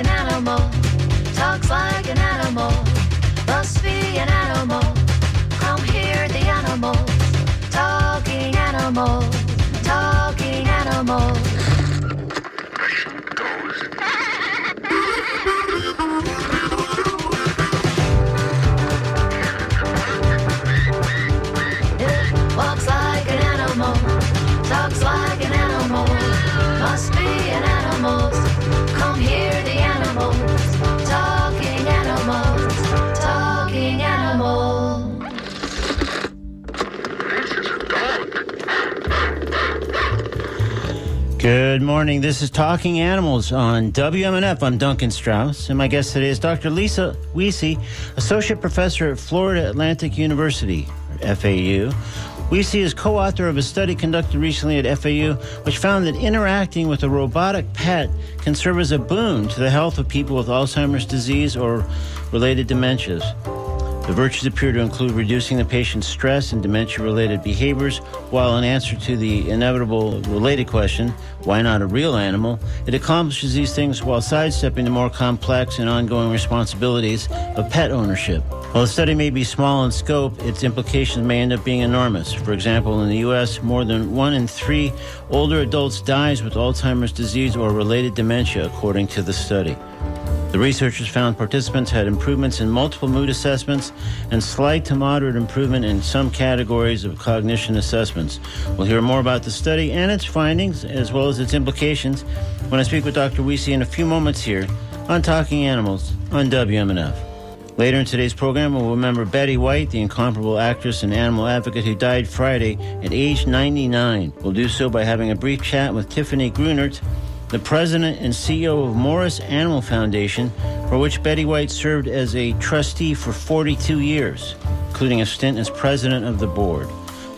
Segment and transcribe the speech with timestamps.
[0.00, 0.58] an animal,
[1.34, 2.19] talks like an
[41.40, 42.20] Good morning.
[42.20, 44.62] This is Talking Animals on WMNF.
[44.62, 46.68] I'm Duncan Strauss, and my guest today is Dr.
[46.68, 47.78] Lisa Wiese,
[48.18, 50.86] Associate Professor at Florida Atlantic University,
[51.22, 51.92] FAU.
[52.50, 56.88] Wiese is co author of a study conducted recently at FAU, which found that interacting
[56.88, 58.10] with a robotic pet
[58.42, 61.86] can serve as a boon to the health of people with Alzheimer's disease or
[62.32, 63.24] related dementias.
[64.10, 67.98] The virtues appear to include reducing the patient's stress and dementia related behaviors,
[68.30, 71.10] while in answer to the inevitable related question,
[71.44, 75.88] why not a real animal, it accomplishes these things while sidestepping the more complex and
[75.88, 78.42] ongoing responsibilities of pet ownership.
[78.72, 82.32] While the study may be small in scope, its implications may end up being enormous.
[82.32, 84.92] For example, in the U.S., more than one in three
[85.30, 89.76] older adults dies with Alzheimer's disease or related dementia, according to the study.
[90.52, 93.92] The researchers found participants had improvements in multiple mood assessments
[94.32, 98.40] and slight to moderate improvement in some categories of cognition assessments.
[98.76, 102.22] We'll hear more about the study and its findings, as well as its implications,
[102.68, 103.44] when I speak with Dr.
[103.44, 104.66] Wiese in a few moments here
[105.08, 107.14] on Talking Animals on WMNF.
[107.78, 111.94] Later in today's program, we'll remember Betty White, the incomparable actress and animal advocate who
[111.94, 114.32] died Friday at age 99.
[114.40, 117.00] We'll do so by having a brief chat with Tiffany Grunert,
[117.50, 120.50] the president and CEO of Morris Animal Foundation,
[120.88, 124.54] for which Betty White served as a trustee for 42 years,
[124.88, 126.88] including a stint as president of the board.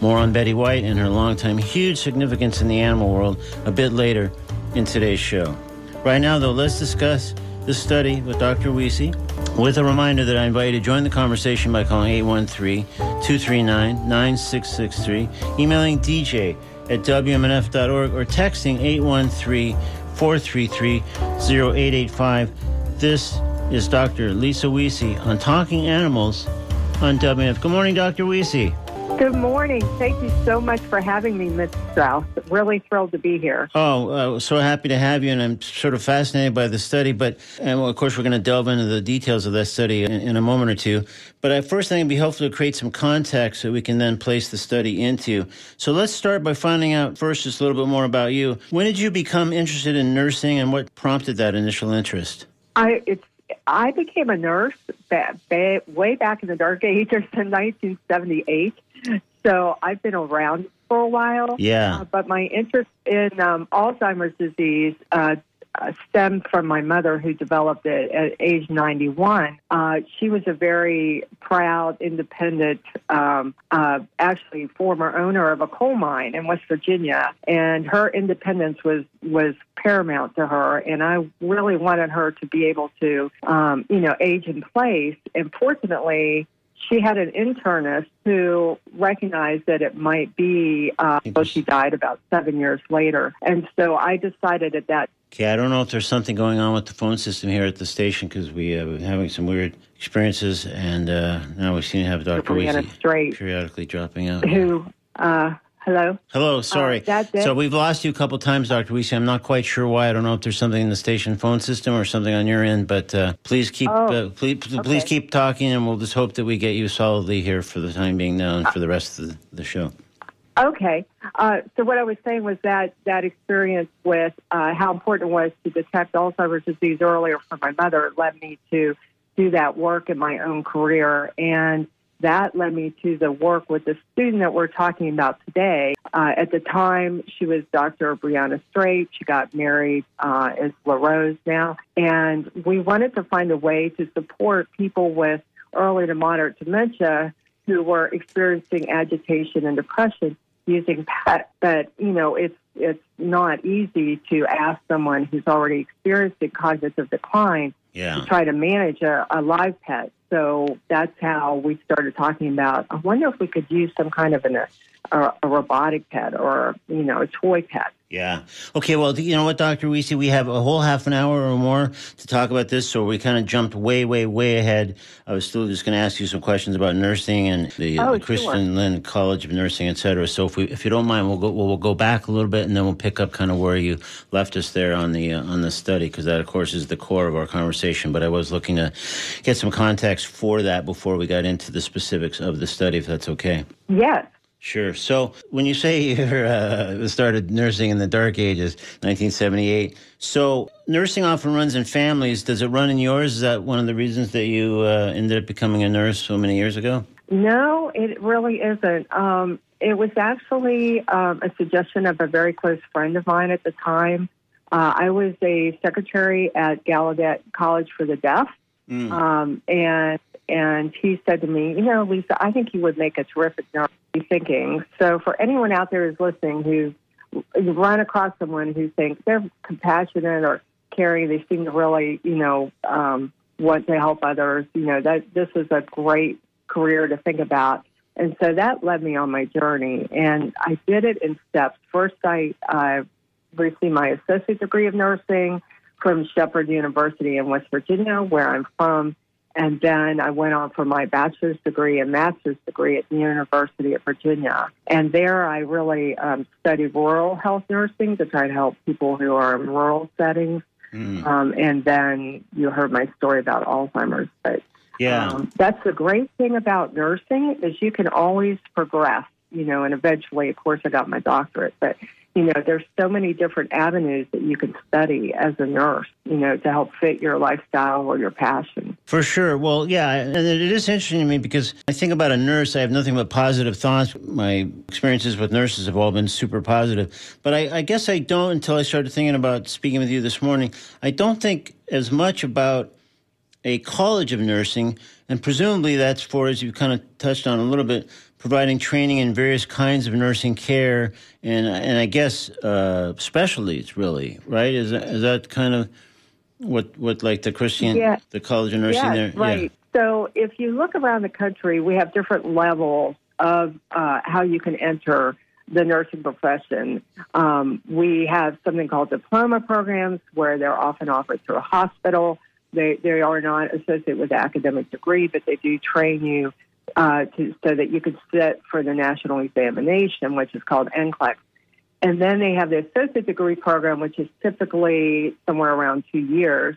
[0.03, 3.93] More on Betty White and her longtime huge significance in the animal world a bit
[3.93, 4.31] later
[4.75, 5.57] in today's show.
[6.05, 7.35] Right now, though, let's discuss
[7.67, 8.73] the study with Dr.
[8.73, 9.15] Wiese,
[9.57, 14.09] with a reminder that I invite you to join the conversation by calling 813 239
[14.09, 15.29] 9663,
[15.59, 16.57] emailing DJ
[16.91, 19.77] at WMNF.org, or texting 813
[20.17, 21.03] 433
[21.41, 23.01] 0885.
[23.01, 23.39] This
[23.71, 24.33] is Dr.
[24.35, 26.47] Lisa Wiese on Talking Animals
[27.01, 27.61] on WMNF.
[27.61, 28.27] Good morning, Dr.
[28.27, 28.73] Wiese.
[29.23, 29.83] Good morning.
[30.01, 31.71] Thank you so much for having me, Ms.
[31.93, 32.25] Strauss.
[32.51, 33.71] Really thrilled to be here.
[33.73, 37.13] Oh, uh, so happy to have you, and I'm sort of fascinated by the study.
[37.13, 40.11] But, and of course, we're going to delve into the details of that study in,
[40.11, 41.05] in a moment or two.
[41.41, 44.19] But I first think it'd be helpful to create some context so we can then
[44.19, 45.47] place the study into.
[45.77, 48.59] So let's start by finding out first just a little bit more about you.
[48.71, 52.47] When did you become interested in nursing, and what prompted that initial interest?
[52.75, 53.23] I it's
[53.67, 54.77] I became a nurse
[55.09, 58.75] ba- ba- way back in the dark ages in 1978.
[59.45, 61.57] So I've been around for a while.
[61.59, 62.01] Yeah.
[62.01, 65.37] Uh, but my interest in um, Alzheimer's disease uh,
[65.81, 69.59] uh, stemmed from my mother, who developed it at age 91.
[69.71, 75.95] Uh, she was a very proud, independent, um, uh, actually former owner of a coal
[75.95, 80.79] mine in West Virginia, and her independence was was paramount to her.
[80.79, 85.17] And I really wanted her to be able to, um, you know, age in place.
[85.35, 86.47] And fortunately,
[86.89, 92.21] she had an internist who recognized that it might be, uh, so she died about
[92.31, 93.35] seven years later.
[93.43, 96.75] And so I decided at that Okay, I don't know if there's something going on
[96.75, 99.75] with the phone system here at the station because we have been having some weird
[99.97, 102.83] experiences, and uh, now we seem to have Dr.
[102.93, 104.47] Straight, periodically dropping out.
[104.47, 104.85] who,
[105.17, 106.19] uh, hello?
[106.35, 106.99] Hello, sorry.
[106.99, 107.45] that's it.
[107.45, 108.93] So we've lost you a couple times, Dr.
[108.93, 109.11] Wiese.
[109.15, 110.11] I'm not quite sure why.
[110.11, 112.63] I don't know if there's something in the station phone system or something on your
[112.63, 116.35] end, but uh, please keep Oh, uh, please please keep talking, and we'll just hope
[116.35, 119.19] that we get you solidly here for the time being now and for the rest
[119.19, 119.93] of the, the show.
[120.59, 121.07] Okay.
[121.35, 125.33] Uh, so what I was saying was that that experience with uh, how important it
[125.33, 128.95] was to detect Alzheimer's disease earlier for my mother led me to
[129.37, 131.33] do that work in my own career.
[131.39, 131.87] And
[132.21, 135.95] that led me to the work with the student that we're talking about today.
[136.13, 138.15] Uh, at the time, she was Dr.
[138.17, 139.09] Brianna Straight.
[139.13, 141.79] She got married uh, as LaRose now.
[141.97, 145.41] And we wanted to find a way to support people with
[145.75, 147.35] early to moderate dementia
[147.67, 151.51] who were experiencing agitation and depression using PET.
[151.61, 157.75] But, you know, it's it's not easy to ask someone who's already experiencing cognitive decline
[157.93, 158.15] Yeah.
[158.15, 160.11] to try to manage a, a live pet.
[160.31, 162.87] So that's how we started talking about.
[162.91, 166.75] I wonder if we could use some kind of an, a, a robotic pet or
[166.89, 167.93] you know a toy pet.
[168.13, 168.43] Yeah.
[168.77, 168.97] Okay.
[168.97, 171.93] Well, you know what, Doctor Wiese, we have a whole half an hour or more
[172.19, 174.97] to talk about this, so we kind of jumped way, way, way ahead.
[175.27, 178.13] I was still just going to ask you some questions about nursing and the, Oh,
[178.13, 178.75] the Christine sure.
[178.75, 180.29] Lynn College of Nursing, et cetera.
[180.29, 182.51] So, if we, if you don't mind, we'll go, we'll, we'll go back a little
[182.51, 183.99] bit, and then we'll pick up kind of where you
[184.31, 186.99] left us there on the uh, on the study, because that, of course, is the
[186.99, 188.13] core of our conversation.
[188.13, 188.93] But I was looking to
[189.43, 193.07] get some context for that before we got into the specifics of the study, if
[193.07, 193.65] that's okay.
[193.89, 194.27] Yes.
[194.65, 194.95] Sure.
[194.95, 201.25] So when you say you uh, started nursing in the dark ages, 1978, so nursing
[201.25, 202.45] often runs in families.
[202.45, 203.35] Does it run in yours?
[203.35, 206.39] Is that one of the reasons that you uh, ended up becoming a nurse so
[206.39, 207.05] many years ago?
[207.29, 209.13] No, it really isn't.
[209.13, 213.65] Um, it was actually um, a suggestion of a very close friend of mine at
[213.65, 214.29] the time.
[214.71, 218.49] Uh, I was a secretary at Gallaudet College for the Deaf,
[218.91, 219.13] Mm.
[219.13, 220.19] um, and
[220.49, 223.67] and he said to me, you know, Lisa, I think you would make a terrific
[223.75, 223.89] nurse.
[224.13, 224.85] Be thinking.
[225.01, 226.95] So for anyone out there who's listening who
[227.73, 230.61] run across someone who thinks they're compassionate or
[230.95, 234.67] caring, they seem to really, you know, um, want to help others.
[234.75, 237.87] You know, that this is a great career to think about.
[238.17, 240.07] And so that led me on my journey.
[240.11, 241.79] And I did it in steps.
[241.91, 243.05] First, I uh,
[243.57, 245.63] received my associate degree of nursing
[246.03, 249.17] from Shepherd University in West Virginia, where I'm from.
[249.55, 253.95] And then I went on for my bachelor's degree and master's degree at the University
[253.95, 254.69] of Virginia.
[254.87, 259.35] And there I really um, studied rural health nursing to try to help people who
[259.35, 260.63] are in rural settings.
[260.93, 261.27] Mm.
[261.27, 264.29] Um, and then you heard my story about Alzheimer's.
[264.43, 264.63] But
[264.99, 265.29] Yeah.
[265.29, 269.95] um, that's the great thing about nursing is you can always progress, you know, and
[269.95, 271.97] eventually, of course, I got my doctorate, but
[272.35, 276.37] you know, there's so many different avenues that you can study as a nurse, you
[276.37, 278.97] know, to help fit your lifestyle or your passion.
[279.05, 279.59] For sure.
[279.59, 282.75] Well, yeah, and it is interesting to me because I think about a nurse.
[282.75, 284.17] I have nothing but positive thoughts.
[284.23, 287.39] My experiences with nurses have all been super positive.
[287.43, 290.41] But I, I guess I don't until I started thinking about speaking with you this
[290.41, 290.73] morning.
[291.03, 292.95] I don't think as much about
[293.65, 294.99] a college of nursing,
[295.29, 298.09] and presumably that's for, as you kind of touched on a little bit,
[298.43, 301.13] providing training in various kinds of nursing care
[301.45, 303.97] and and I guess uh, specialties.
[303.97, 304.75] Really, right?
[304.75, 305.89] Is that, is that kind of
[306.59, 308.17] what what like the Christine Yeah.
[308.31, 309.33] the College of Nursing Yeah, there?
[309.37, 309.73] right.
[309.95, 314.59] So if you look around the country, we have different levels of uh, how you
[314.59, 315.37] can enter
[315.73, 317.03] the nursing profession.
[317.35, 322.39] Um, we have something called diploma programs where they're often offered through a hospital.
[322.73, 326.53] They, they are not associated with an academic degree, but they do train you
[326.97, 331.37] uh, to, so that you can sit for the national examination, which is called NCLEX.
[332.01, 336.77] And then they have the associate degree program, which is typically somewhere around two years.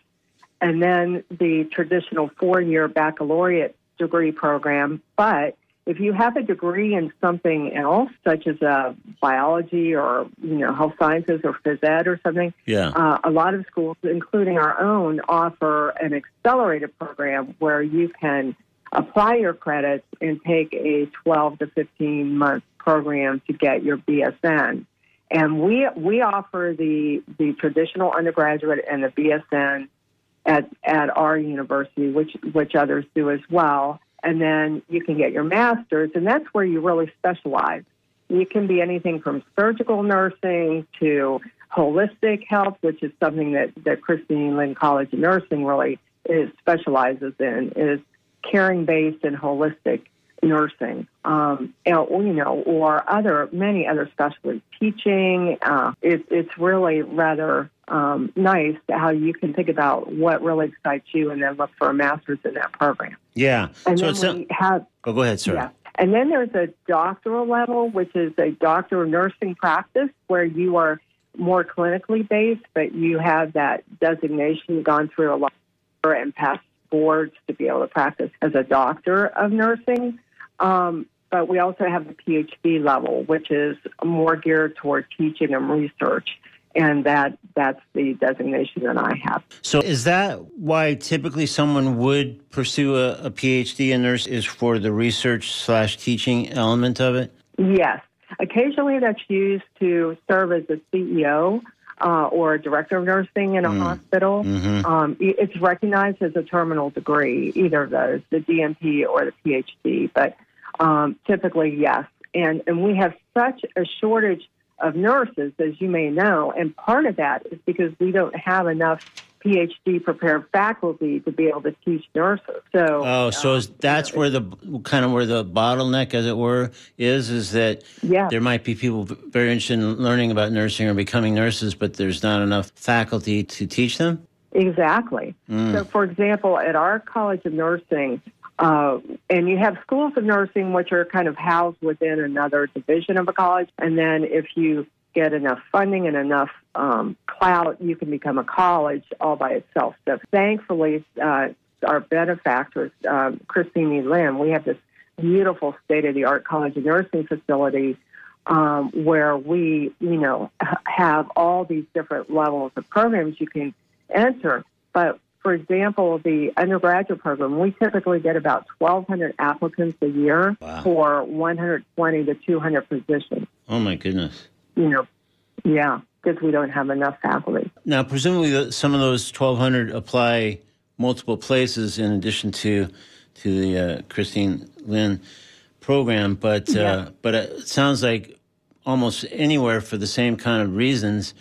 [0.62, 5.02] And then the traditional four year baccalaureate degree program.
[5.18, 10.58] But if you have a degree in something else, such as uh, biology or you
[10.58, 12.90] know health sciences or phys ed or something, Yeah.
[12.90, 18.56] uh, a lot of schools, including our own, offer an accelerated program where you can
[18.96, 24.86] apply your credits and take a 12 to 15 month program to get your BSN.
[25.32, 29.88] And we we offer the the traditional undergraduate and the BSN
[30.46, 34.00] at at our university, which which others do as well.
[34.24, 37.84] And then you can get your master's, and that's where you really specialize.
[38.28, 41.42] You can be anything from surgical nursing to
[41.76, 47.34] holistic health, which is something that, that Christine Lynn College of Nursing really is specializes
[47.40, 48.00] in, is
[48.52, 50.04] caring based and holistic
[50.44, 51.08] nursing.
[51.24, 55.58] Um, and, you know, or other many other specialties, teaching.
[55.62, 61.08] Uh, it, it's really rather um, nice how you can think about what really excites
[61.14, 63.18] you, and then look for a master's in that program.
[63.34, 63.70] Yeah.
[63.86, 65.54] And so then it's a- we have oh, go ahead, sir.
[65.54, 65.70] yeah.
[65.98, 70.76] And then there's a doctoral level, which is a doctor of nursing practice, where you
[70.76, 71.00] are
[71.38, 75.54] more clinically based, but you have that designation gone through a lot
[76.04, 80.20] and passed boards to be able to practice as a doctor of nursing.
[80.60, 85.70] Um, but we also have the PhD level, which is more geared toward teaching and
[85.70, 86.30] research.
[86.76, 89.44] And that that's the designation that I have.
[89.62, 94.78] So is that why typically someone would pursue a, a PhD in nurse is for
[94.78, 97.34] the research slash teaching element of it?
[97.58, 98.02] Yes.
[98.40, 101.62] Occasionally that's used to serve as a CEO
[102.02, 104.44] uh, or a director of nursing in a hospital.
[104.44, 104.86] Mhm.
[104.86, 110.10] Um, it's recognized as a terminal degree, either of those, the DNP or the PhD.
[110.14, 110.36] But
[110.80, 112.06] um, typically, yes.
[112.34, 114.50] And, and we have such a shortage
[114.80, 116.52] of nurses, as you may know.
[116.52, 121.48] And part of that is because we don't have enough PhD prepared faculty to be
[121.48, 122.62] able to teach nurses.
[122.72, 124.42] So, Oh, so um, is, that's where the
[124.84, 128.28] kind of where the bottleneck, as it were, is is that Yeah.
[128.30, 132.24] there might be people very interested in learning about nursing or becoming nurses, but there's
[132.24, 134.26] not enough faculty to teach them.
[134.54, 135.36] Exactly.
[135.50, 138.22] So, for example, at our College of Nursing,
[138.58, 139.00] uh,
[139.30, 143.28] and you have schools of nursing which are kind of housed within another division of
[143.28, 148.12] a college, and then if you get enough funding and enough um, clout, you can
[148.12, 149.96] become a college all by itself.
[150.06, 151.48] So, thankfully, uh,
[151.84, 154.02] our benefactors, um, Christine E.
[154.02, 154.78] Lynn, we have this
[155.20, 157.98] beautiful state of the art College of Nursing facility
[158.46, 160.52] um, where we, you know,
[160.86, 163.74] have all these different levels of programs you can
[164.10, 164.64] enter.
[164.94, 170.82] But for example, the undergraduate program, we typically get about 1,200 applicants a year Wow.
[170.84, 173.48] for 120 to 200 positions.
[173.70, 174.48] Oh my goodness!
[174.76, 175.08] You know,
[175.64, 177.72] yeah, because we don't have enough faculty.
[177.86, 180.60] Now, presumably, some of those 1,200 apply
[180.98, 182.88] multiple places in addition to
[183.36, 185.22] to the uh, Christine Lynn
[185.82, 188.40] program, but uh, but it sounds like
[188.86, 191.34] almost anywhere for the same kind of reasons,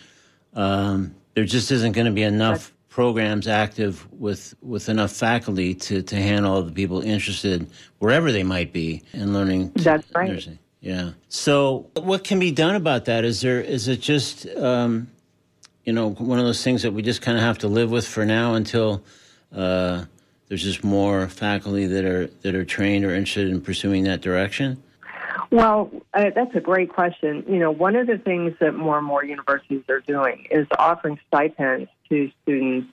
[0.53, 6.01] um, there just isn't going to be enough programs active with with enough faculty to
[6.01, 9.71] to handle the people interested wherever they might be in learning.
[9.75, 10.31] That's right.
[10.31, 10.59] nursing.
[10.85, 11.13] Yeah.
[11.29, 13.25] So, what can be done about that?
[13.25, 15.07] Is there is it just um,
[15.83, 18.07] you know one of those things that we just kind of have to live with
[18.07, 19.01] for now until
[19.51, 20.05] uh,
[20.47, 24.81] there's just more faculty that are that are trained or interested in pursuing that direction?
[25.49, 27.43] Well, uh, that's a great question.
[27.47, 31.19] You know, one of the things that more and more universities are doing is offering
[31.25, 32.87] stipends to students.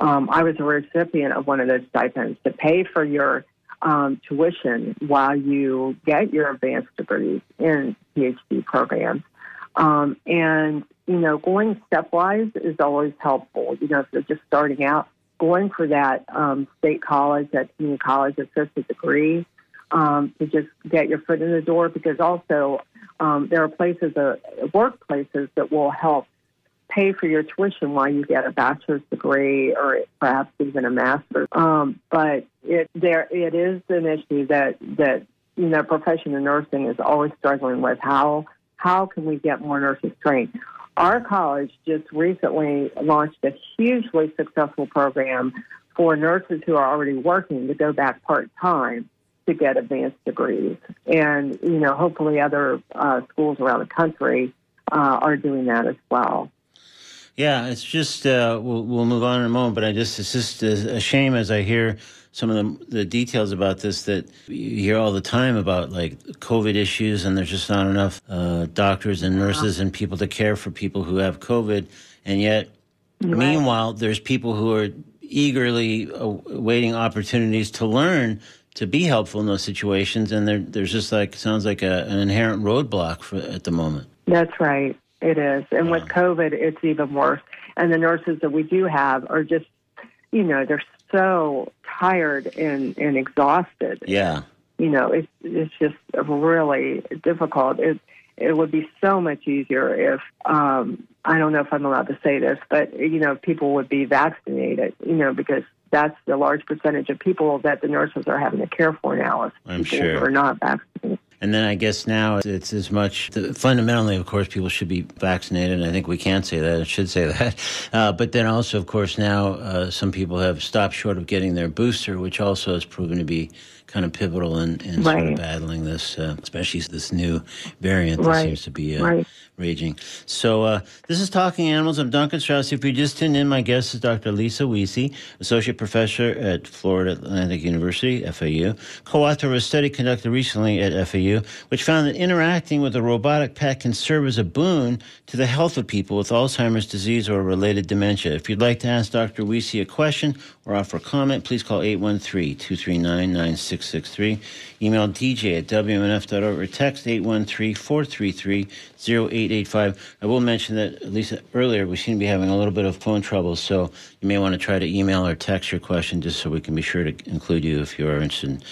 [0.00, 3.46] Um, I was a recipient of one of those stipends to pay for your
[3.82, 9.22] um, tuition while you get your advanced degrees in PhD programs.
[9.76, 13.76] Um, and, you know, going stepwise is always helpful.
[13.80, 15.08] You know, if you're just starting out,
[15.38, 19.46] going for that um, state college, that community college associate degree,
[19.90, 22.80] um, to just get your foot in the door because also
[23.20, 24.36] um, there are places, uh,
[24.74, 26.26] workplaces that will help
[26.88, 31.48] pay for your tuition while you get a bachelor's degree or perhaps even a master's.
[31.52, 35.26] Um, but it there it is an issue that that
[35.56, 39.80] you know profession of nursing is always struggling with how how can we get more
[39.80, 40.58] nurses trained.
[40.96, 45.52] Our college just recently launched a hugely successful program
[45.94, 49.08] for nurses who are already working to go back part time
[49.46, 50.76] to get advanced degrees.
[51.06, 54.52] And, you know, hopefully other uh, schools around the country
[54.90, 56.50] uh, are doing that as well.
[57.38, 60.32] Yeah, it's just uh, we'll we'll move on in a moment, but I just it's
[60.32, 61.96] just a, shame as I hear
[62.32, 66.18] some of the the details about this that you hear all the time about like
[66.18, 70.56] COVID issues, and there's just not enough uh, doctors and nurses and people to care
[70.56, 71.86] for people who have COVID,
[72.24, 72.70] and yet
[73.20, 74.88] meanwhile there's people who are
[75.20, 78.40] eagerly awaiting opportunities to learn
[78.74, 82.18] to be helpful in those situations, and there there's just like sounds like a, an
[82.18, 84.08] inherent roadblock for at the moment.
[84.26, 84.98] That's right.
[85.20, 85.64] It is.
[85.72, 87.40] And with COVID, it's even worse.
[87.76, 89.66] And the nurses that we do have are just,
[90.30, 94.04] you know, they're so tired and, and exhausted.
[94.06, 94.42] Yeah.
[94.78, 97.80] You know, it's, it's just really difficult.
[97.80, 97.98] It,
[98.36, 102.18] it would be so much easier if, um, I don't know if I'm allowed to
[102.22, 106.64] say this, but, you know, people would be vaccinated, you know, because that's the large
[106.64, 109.98] percentage of people that the nurses are having to care for now is I'm people
[109.98, 110.18] sure.
[110.20, 111.18] who are not vaccinated.
[111.40, 115.78] And then I guess now it's as much fundamentally, of course, people should be vaccinated.
[115.80, 116.80] And I think we can say that.
[116.80, 117.54] I should say that.
[117.92, 121.54] Uh, but then also, of course, now uh, some people have stopped short of getting
[121.54, 123.50] their booster, which also has proven to be
[123.86, 127.40] kind of pivotal in, in sort of battling this, uh, especially this new
[127.80, 128.44] variant that Right.
[128.44, 129.26] seems to be uh, Right.
[129.58, 129.98] Raging.
[130.24, 131.98] So uh, this is Talking Animals.
[131.98, 132.72] I'm Duncan Strauss.
[132.72, 134.30] If you just tuned in, my guest is Dr.
[134.30, 135.10] Lisa Wiese,
[135.40, 138.74] Associate Professor at Florida Atlantic University, FAU,
[139.04, 143.56] co-author of a study conducted recently at FAU, which found that interacting with a robotic
[143.56, 147.42] pet can serve as a boon to the health of people with Alzheimer's disease or
[147.42, 148.34] related dementia.
[148.34, 149.44] If you'd like to ask Dr.
[149.44, 150.36] Wiese a question
[150.66, 154.38] or offer a comment, please call 813-239-9663.
[154.80, 157.08] Email dj at wmnf.org or text
[159.48, 159.98] 813-433-0885.
[160.22, 162.84] I will mention that, at least earlier, we seem to be having a little bit
[162.84, 163.90] of phone trouble, so
[164.20, 166.74] you may want to try to email or text your question just so we can
[166.74, 168.62] be sure to include you if you are interested in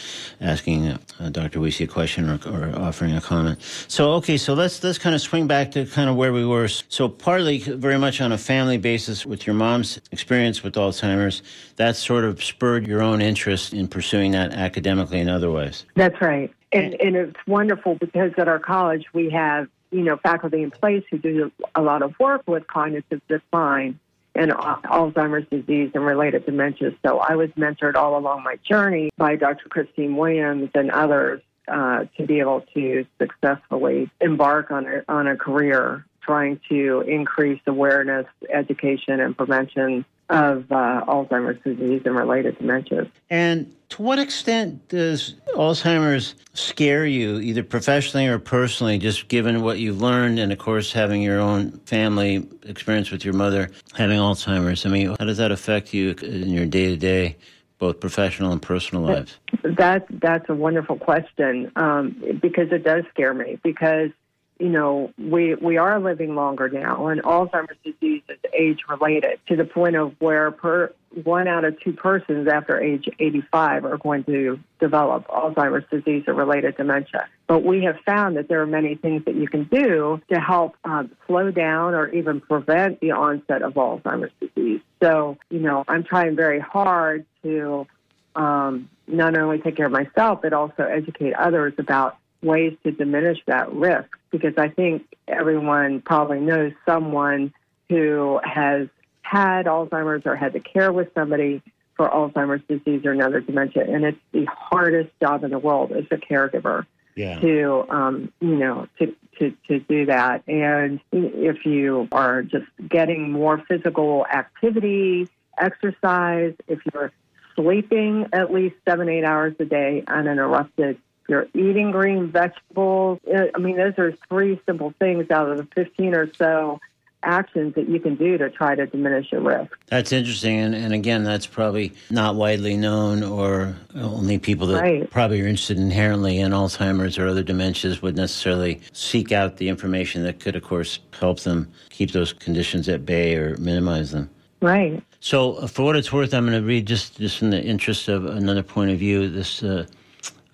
[0.40, 1.60] asking uh, Dr.
[1.60, 3.62] Wiese a question or, or offering a comment.
[3.88, 6.68] So, okay, so let's let's kind of swing back to kind of where we were.
[6.68, 11.42] So, partly very much on a family basis with your mom's experience with Alzheimer's,
[11.76, 15.84] that sort of spurred your own interest in pursuing that academically and otherwise.
[15.94, 16.52] That's right.
[16.72, 21.04] And, and it's wonderful because at our college we have, you know, faculty in place
[21.10, 23.98] who do a lot of work with cognitive decline.
[24.34, 26.94] and Alzheimer's disease and related dementias.
[27.04, 29.68] So I was mentored all along my journey by Dr.
[29.70, 35.36] Christine Williams and others uh, to be able to successfully embark on a, on a
[35.36, 43.10] career trying to increase awareness, education, and prevention of uh, Alzheimer's disease and related dementias.
[43.30, 49.78] And to what extent does Alzheimer's scare you, either professionally or personally, just given what
[49.78, 54.84] you've learned and, of course, having your own family experience with your mother having Alzheimer's?
[54.84, 57.36] I mean, how does that affect you in your day to day?
[57.78, 59.36] Both professional and personal lives.
[59.62, 64.12] That that's a wonderful question um, because it does scare me because
[64.58, 69.56] you know, we we are living longer now, and Alzheimer's disease is age related to
[69.56, 70.92] the point of where per
[71.24, 76.34] one out of two persons after age 85 are going to develop Alzheimer's disease or
[76.34, 77.28] related dementia.
[77.46, 80.76] But we have found that there are many things that you can do to help
[80.84, 84.80] um, slow down or even prevent the onset of Alzheimer's disease.
[85.02, 87.86] So, you know, I'm trying very hard to
[88.34, 93.38] um, not only take care of myself, but also educate others about ways to diminish
[93.46, 97.52] that risk because I think everyone probably knows someone
[97.88, 98.88] who has
[99.22, 101.62] had Alzheimer's or had to care with somebody
[101.96, 106.04] for Alzheimer's disease or another dementia, and it's the hardest job in the world as
[106.10, 107.40] a caregiver yeah.
[107.40, 110.46] to um, you know to, to to do that.
[110.46, 115.28] And if you are just getting more physical activity,
[115.58, 117.12] exercise, if you're
[117.56, 123.20] sleeping at least seven eight hours a day uninterrupted, you're eating green vegetables.
[123.26, 126.80] Uh, I mean, those are three simple things out of the 15 or so
[127.26, 129.76] actions that you can do to try to diminish your risk.
[129.88, 130.58] That's interesting.
[130.60, 135.10] And, and again, that's probably not widely known, or only people that right.
[135.10, 140.22] probably are interested inherently in Alzheimer's or other dementias would necessarily seek out the information
[140.22, 144.30] that could, of course, help them keep those conditions at bay or minimize them.
[144.62, 145.02] Right.
[145.20, 148.08] So, uh, for what it's worth, I'm going to read just, just in the interest
[148.08, 149.62] of another point of view this.
[149.62, 149.86] Uh,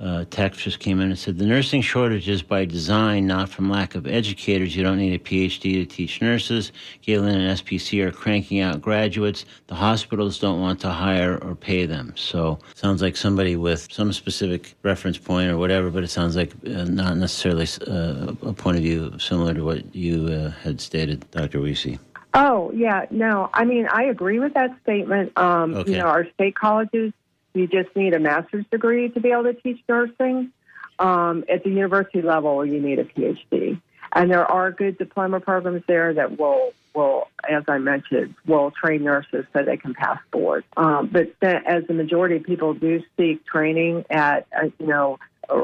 [0.03, 3.71] uh, text just came in and said the nursing shortage is by design, not from
[3.71, 4.75] lack of educators.
[4.75, 6.73] You don't need a PhD to teach nurses.
[7.03, 9.45] Galen and SPC are cranking out graduates.
[9.69, 12.13] The hospitals don't want to hire or pay them.
[12.17, 16.53] So sounds like somebody with some specific reference point or whatever, but it sounds like
[16.67, 21.31] uh, not necessarily uh, a point of view similar to what you uh, had stated,
[21.31, 21.61] Dr.
[21.61, 21.99] Wiese.
[22.35, 23.51] Oh yeah, no.
[23.53, 25.37] I mean, I agree with that statement.
[25.39, 25.93] Um, Okay.
[25.93, 27.13] You know, our state colleges
[27.55, 30.53] you just need a master's degree to be able to teach nursing.
[30.99, 33.81] Um, at the university level, you need a PhD,
[34.13, 39.05] and there are good diploma programs there that will will, as I mentioned, will train
[39.05, 40.65] nurses so they can pass board.
[40.77, 45.19] Um, but as the majority of people do seek training at, uh, you know,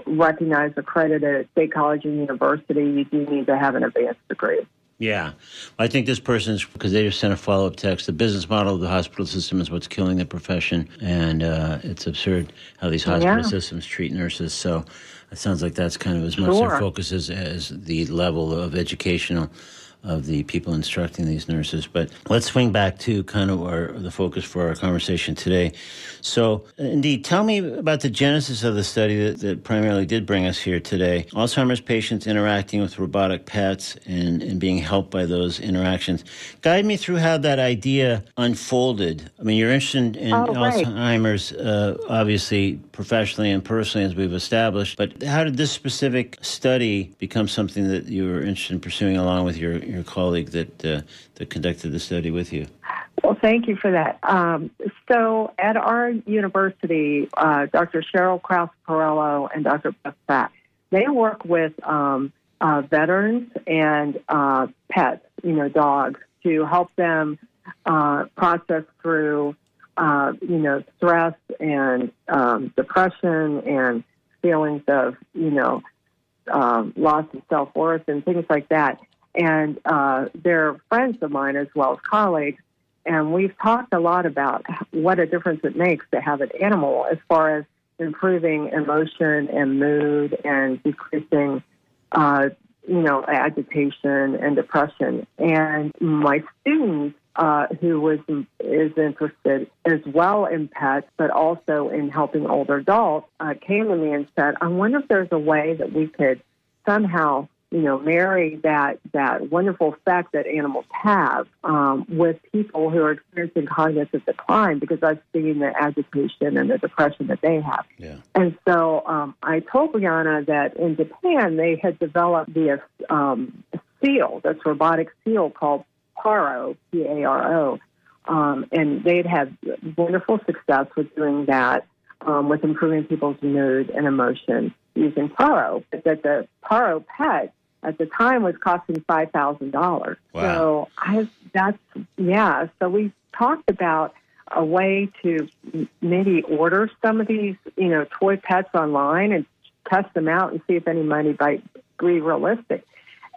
[0.07, 4.67] recognized accredited state college and university, you do need to have an advanced degree.
[4.99, 5.33] Yeah.
[5.79, 8.75] I think this person's, because they just sent a follow up text, the business model
[8.75, 10.89] of the hospital system is what's killing the profession.
[11.01, 13.43] And uh, it's absurd how these hospital Yeah.
[13.43, 14.53] systems treat nurses.
[14.53, 14.85] So
[15.31, 18.75] it sounds like that's kind of as much their focus as, as the level of
[18.75, 19.49] educational
[20.05, 21.87] of the people instructing these nurses.
[21.87, 25.73] But let's swing back to kind of our, the focus for our conversation today.
[26.21, 30.47] So, indeed, tell me about the genesis of the study that, that primarily did bring
[30.47, 31.27] us here today.
[31.33, 36.25] Alzheimer's patients interacting with robotic pets and, and being helped by those interactions.
[36.63, 39.31] Guide me through how that idea unfolded.
[39.39, 40.85] I mean, you're interested in Oh, right.
[40.85, 44.97] Alzheimer's, uh, obviously, professionally and personally, as we've established.
[44.97, 49.45] But how did this specific study become something that you were interested in pursuing along
[49.45, 51.03] with your, your colleague that, uh,
[51.35, 52.67] that conducted the study with you?
[53.23, 54.19] Well, thank you for that.
[54.23, 54.71] Um,
[55.11, 58.03] so, at our university, uh, Dr.
[58.03, 59.93] Cheryl Krause Parello and Dr.
[60.05, 60.53] Beth Fack,
[60.91, 67.39] they work with um, uh, veterans and uh, pets, you know, dogs, to help them
[67.87, 69.57] uh, process through,
[69.97, 74.05] uh, you know, stress and um, depression and
[74.43, 75.83] feelings of, you know,
[76.51, 78.99] um, loss of self worth and things like that.
[79.35, 82.63] And uh, they're friends of mine as well as colleagues.
[83.07, 87.07] And we've talked a lot about what a difference it makes to have an animal
[87.11, 87.65] as far as
[87.99, 91.63] improving emotion and mood and decreasing,
[92.13, 92.51] uh,
[92.87, 95.27] you know, agitation and depression.
[95.39, 98.19] And my student, uh, who was
[98.61, 103.97] is interested as well in pets, but also in helping older adults, uh, came to
[103.97, 106.43] me and said, "I wonder if there's a way that we could
[106.87, 113.03] somehow." You know, marry that that wonderful effect that animals have um, with people who
[113.03, 117.85] are experiencing cognitive decline because I've seen the agitation and the depression that they have.
[117.99, 118.17] Yeah.
[118.35, 123.63] And so um, I told Brianna that in Japan they had developed the um,
[124.03, 125.85] seal, this robotic seal called
[126.17, 127.79] Paro, P A R O,
[128.27, 129.57] Um, and they'd had
[129.97, 131.87] wonderful success with doing that,
[132.23, 135.85] um, with improving people's mood and emotion using Paro.
[135.91, 140.19] But that the Paro pet at the time was costing five thousand dollars.
[140.33, 140.43] Wow.
[140.43, 141.79] So I that's
[142.17, 142.69] yeah.
[142.79, 144.15] So we talked about
[144.51, 145.49] a way to
[146.01, 149.47] maybe order some of these, you know, toy pets online and
[149.91, 151.63] test them out and see if any money might
[151.99, 152.85] be realistic.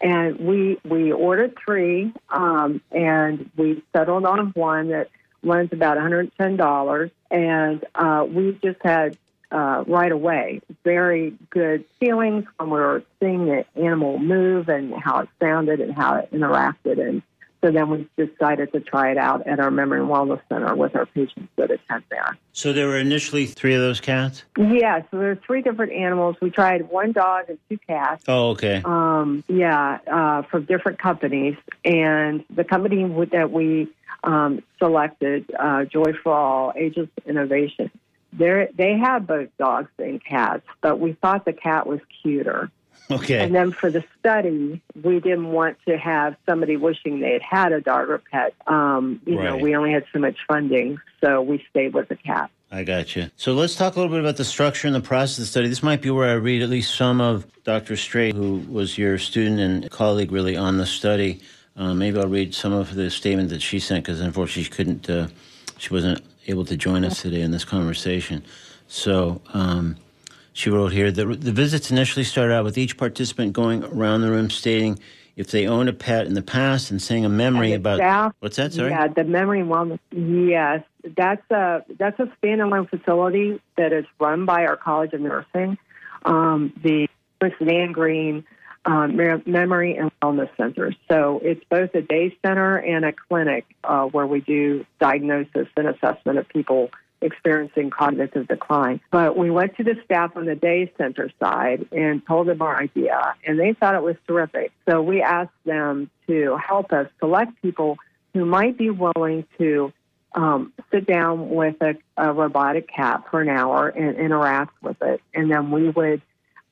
[0.02, 5.10] And we we ordered three, um, and we settled on one that
[5.44, 9.18] runs about one hundred ten dollars, and uh, we just had
[9.52, 15.20] uh, right away very good feelings when we were seeing the animal move and how
[15.20, 17.22] it sounded and how it interacted, and
[17.64, 20.96] so then we decided to try it out at our memory and wellness center with
[20.96, 22.38] our patients that attend there.
[22.54, 24.44] So there were initially three of those cats?
[24.58, 26.38] Yeah, so there there's three different animals.
[26.42, 28.24] We tried one dog and two cats.
[28.28, 28.82] Oh, okay.
[28.84, 33.90] Um, yeah, uh, from different companies, and the company that we
[34.24, 37.92] um, selected, uh, Joy for All, Ageless Innovation.
[38.42, 42.72] They they have both dogs and cats, but we thought the cat was cuter.
[43.10, 43.44] Okay.
[43.44, 47.72] And then for the study, we didn't want to have somebody wishing they had had
[47.74, 48.54] a dog or pet.
[48.68, 52.50] Um, you know, we only had so much funding, so we stayed with the cat.
[52.72, 53.30] I got you.
[53.36, 55.68] So let's talk a little bit about the structure and the process of the study.
[55.68, 57.98] This might be where I read at least some of Dr.
[57.98, 61.42] Strait, who was your student and colleague really on the study.
[61.76, 65.10] Uh, maybe I'll read some of the statement that she sent because unfortunately she couldn't,
[65.10, 65.28] uh,
[65.78, 68.44] she wasn't able to join us today in this conversation.
[68.88, 69.98] So um,
[70.54, 74.30] she wrote here the, the visits initially started out with each participant going around the
[74.30, 75.00] room stating
[75.36, 77.98] if they owned a pet in the past and saying a memory about.
[77.98, 78.74] staff- what's that?
[78.74, 78.90] Sorry?
[78.90, 80.00] Yeah, the memory and wellness.
[80.12, 80.84] Yes,
[81.18, 85.78] that's a that's a standalone facility that is run by our College of Nursing,
[86.26, 87.08] um, the
[87.60, 88.44] Nan Green
[88.86, 89.16] um,
[89.46, 90.94] Memory and Wellness Center.
[91.10, 95.88] So it's both a day center and a clinic uh, where we do diagnosis and
[95.88, 96.90] assessment of people
[97.22, 99.00] experiencing cognitive decline.
[99.12, 102.82] But we went to the staff on the day center side and told them our
[102.82, 104.72] idea, and they thought it was terrific.
[104.90, 107.98] So we asked them to help us select people
[108.34, 109.94] who might be willing to
[110.34, 115.22] um, sit down with a, a robotic cat for an hour and interact with it,
[115.34, 116.22] and then we would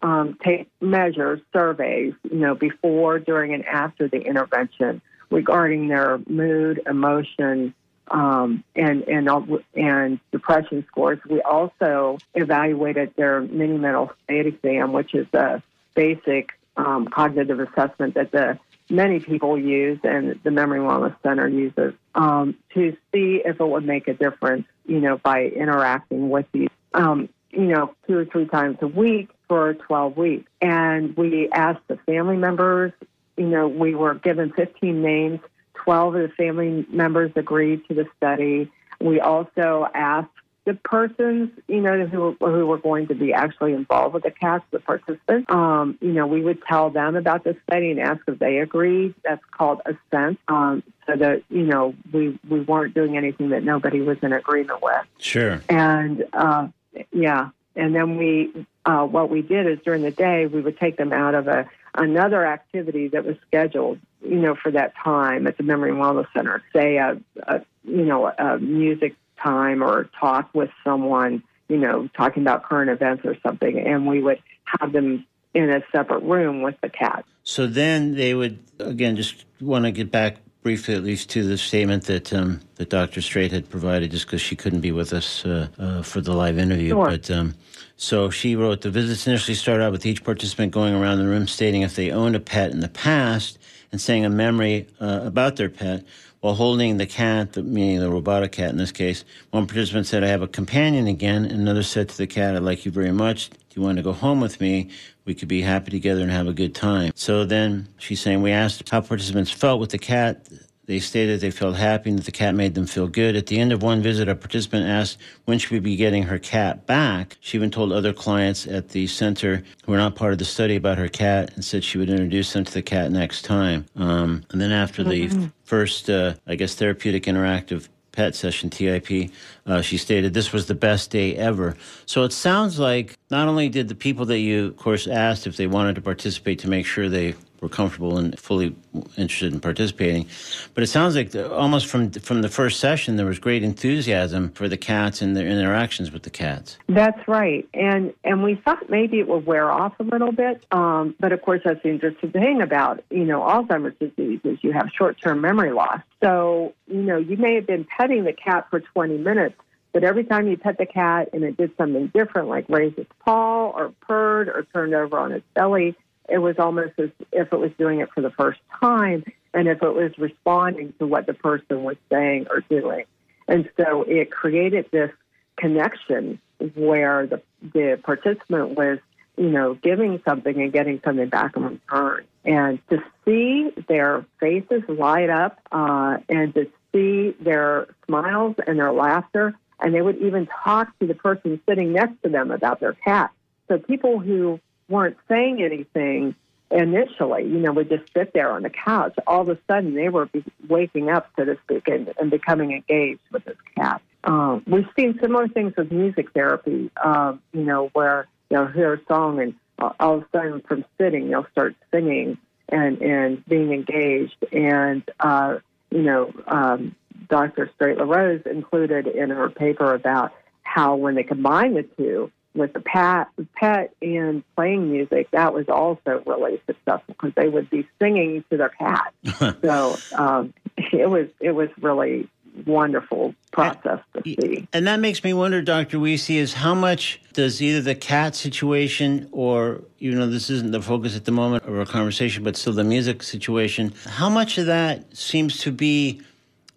[0.02, 6.82] um, take measures, surveys, you know, before, during, and after the intervention regarding their mood,
[6.88, 7.74] emotion,
[8.12, 9.30] um, and and
[9.76, 11.20] and depression scores.
[11.30, 15.62] We also evaluated their mini mental state exam, which is a
[15.96, 18.58] basic um, cognitive assessment that the
[18.90, 23.86] many people use and the Memory Wellness Center uses um, to see if it would
[23.86, 24.66] make a difference.
[24.86, 29.30] You know, by interacting with these, um, you know, two or three times a week
[29.50, 32.94] for 12 weeks, and we asked the family members.
[33.36, 35.40] You know, we were given 15 names
[35.84, 38.72] 12 of the family members agreed to the study.
[39.02, 40.30] We also asked
[40.66, 44.64] the persons, you know, who, who were going to be actually involved with the cats,
[44.70, 48.38] the participants, um, you know, we would tell them about the study and ask if
[48.38, 49.16] they agreed.
[49.24, 50.40] That's called assent.
[50.48, 54.84] Um, so that, you know, we, we weren't doing anything that nobody was in agreement
[54.84, 55.06] with.
[55.18, 55.62] Sure.
[55.70, 56.68] And uh,
[57.12, 57.50] yeah,
[57.80, 61.14] and then we, uh, what we did is during the day we would take them
[61.14, 65.64] out of a another activity that was scheduled, you know, for that time at the
[65.64, 66.64] Memory and Wellness Center.
[66.74, 72.44] Say a, a you know a music time or talk with someone, you know, talking
[72.44, 74.42] about current events or something, and we would
[74.80, 77.26] have them in a separate room with the cat.
[77.44, 81.58] So then they would again just want to get back briefly, at least, to the
[81.58, 83.22] statement that um, that Dr.
[83.22, 86.58] Strait had provided, just because she couldn't be with us uh, uh, for the live
[86.58, 86.90] interview.
[86.90, 87.06] Sure.
[87.06, 87.56] But um,
[87.98, 91.48] so she wrote the visits initially started out with each participant going around the room
[91.48, 93.60] stating if they owned a pet in the past
[93.92, 96.06] and saying a memory uh, about their pet.
[96.42, 100.28] While holding the cat, meaning the robotic cat in this case, one participant said, I
[100.28, 101.44] have a companion again.
[101.44, 103.50] And another said to the cat, I like you very much.
[103.70, 104.90] Do you want to go home with me?
[105.26, 107.12] We could be happy together and have a good time.
[107.16, 110.48] So then she's saying, We asked how participants felt with the cat.
[110.88, 113.36] They stated they felt happy and that the cat made them feel good.
[113.36, 116.40] At the end of one visit, a participant asked when she would be getting her
[116.40, 117.38] cat back.
[117.42, 120.76] She even told other clients at the center who were not part of the study
[120.76, 123.86] about her cat and said she would introduce them to the cat next time.
[123.96, 129.30] Um, and then after the f- first, uh, I guess, therapeutic interactive pet session TIP,
[129.70, 131.76] uh, she stated this was the best day ever.
[132.06, 135.58] So it sounds like not only did the people that you, of course, asked if
[135.58, 138.76] they wanted to participate to make sure they were comfortable and fully
[139.18, 140.28] interested in participating.
[140.74, 144.52] But it sounds like the, almost from from the first session, there was great enthusiasm
[144.52, 146.78] for the cats and their interactions with the cats.
[146.88, 151.16] That's right, and and we thought maybe it would wear off a little bit, um,
[151.20, 154.90] but of course that's the interesting thing about you know Alzheimer's disease is you have
[154.96, 156.00] short term memory loss.
[156.24, 159.56] So you know you may have been petting the cat for 20 minutes.
[159.92, 163.12] But every time you pet the cat and it did something different, like raised its
[163.26, 165.96] paw or purred or turned over on its belly,
[166.28, 169.24] it was almost as if it was doing it for the first time
[169.54, 173.06] and if it was responding to what the person was saying or doing.
[173.48, 175.12] And so it created this
[175.58, 176.40] connection
[176.76, 177.42] where the,
[177.74, 179.00] the participant was,
[179.38, 182.26] you know, giving something and getting something back in return.
[182.46, 188.94] And to see their faces light up uh, and to see their smiles and their
[188.94, 192.94] laughter, and they would even talk to the person sitting next to them about their
[192.94, 193.32] cat.
[193.68, 196.36] So people who weren't saying anything
[196.72, 199.16] initially, you know, would just sit there on the couch.
[199.26, 200.30] All of a sudden, they were
[200.68, 204.02] waking up, so to speak, and, and becoming engaged with this cat.
[204.24, 209.02] Um, we've seen similar things with music therapy, um, you know, where they'll hear a
[209.08, 209.56] song and
[210.00, 212.38] all of a sudden from sitting, they'll start singing
[212.68, 214.36] and, and being engaged.
[214.52, 216.96] And, uh, you know, um,
[217.28, 217.70] Dr.
[217.76, 222.80] Straight LaRose included in her paper about how when they combine the two, with the
[222.80, 228.44] pet, pet and playing music, that was also really successful because they would be singing
[228.50, 229.14] to their cat.
[229.64, 232.28] so um, it was it was really
[232.66, 234.68] wonderful process to see.
[234.74, 236.00] And that makes me wonder, Dr.
[236.00, 240.82] Wiese, is how much does either the cat situation or, you know, this isn't the
[240.82, 244.66] focus at the moment of our conversation, but still the music situation, how much of
[244.66, 246.22] that seems to be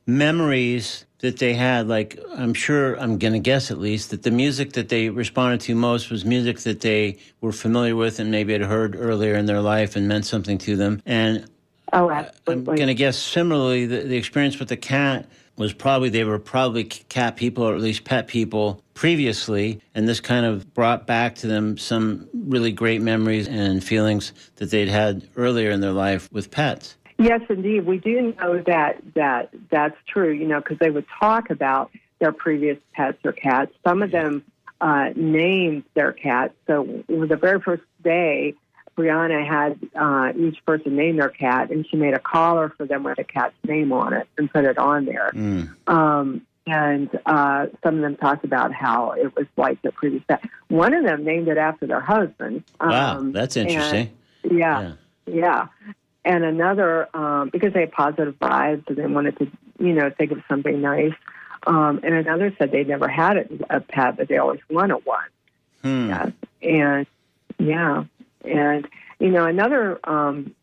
[0.07, 4.31] memories that they had like i'm sure i'm going to guess at least that the
[4.31, 8.53] music that they responded to most was music that they were familiar with and maybe
[8.53, 11.01] had heard earlier in their life and meant something to them.
[11.07, 11.47] And
[11.93, 12.55] oh absolutely.
[12.55, 16.39] i'm going to guess similarly the, the experience with the cat was probably they were
[16.39, 19.81] probably cat people or at least pet people previously.
[19.95, 24.71] And this kind of brought back to them some really great memories and feelings that
[24.71, 27.87] they'd had earlier in their life with pets Yes, indeed.
[27.87, 30.31] We do know that that that's true.
[30.31, 33.73] You know, because they would talk about their previous pets or cats.
[33.85, 34.45] Some of them
[34.81, 36.55] uh, named their cats.
[36.67, 38.55] So the very first day,
[38.97, 43.05] Brianna had uh, each person name their cat, and she made a collar for them
[43.05, 45.31] with a cat's name on it and put it on there.
[45.35, 45.89] Mm.
[45.89, 50.45] Um, and uh, some of them talked about how it was like their previous pet.
[50.69, 52.63] One of them named it after their husband.
[52.81, 54.13] Wow, um, that's interesting.
[54.45, 54.95] And, yeah,
[55.27, 55.67] yeah, yeah
[56.25, 60.31] and another um, because they had positive vibes and they wanted to, you know, think
[60.31, 61.15] of something nice.
[61.67, 65.29] Um, and another said they never had a, a pet, but they always wanted one.
[65.83, 66.09] Hmm.
[66.09, 66.31] Yeah,
[66.63, 67.07] and
[67.59, 68.05] yeah,
[68.45, 70.55] and you know, another um,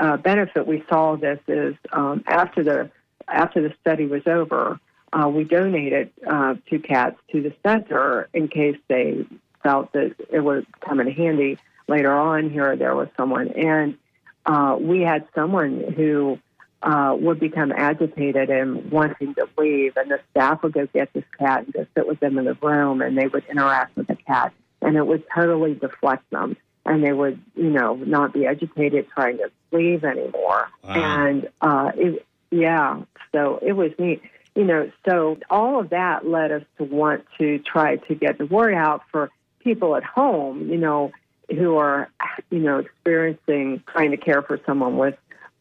[0.00, 2.90] uh, benefit we saw this is um, after the
[3.28, 4.78] after the study was over,
[5.12, 9.26] uh, we donated uh, two cats to the center in case they
[9.62, 13.96] felt that it would come in handy later on here or there with someone and
[14.46, 16.38] uh, we had someone who
[16.82, 21.24] uh, would become agitated and wanting to leave, and the staff would go get this
[21.38, 24.16] cat and go sit with them in the room, and they would interact with the
[24.16, 24.52] cat,
[24.82, 29.38] and it would totally deflect them, and they would, you know, not be agitated trying
[29.38, 30.68] to leave anymore.
[30.82, 31.26] Wow.
[31.26, 33.02] And uh, it, yeah,
[33.32, 34.20] so it was neat.
[34.54, 38.46] You know, so all of that led us to want to try to get the
[38.46, 39.30] word out for
[39.60, 40.70] people at home.
[40.70, 41.12] You know,
[41.48, 42.08] who are,
[42.50, 45.16] you know, experiencing trying to care for someone with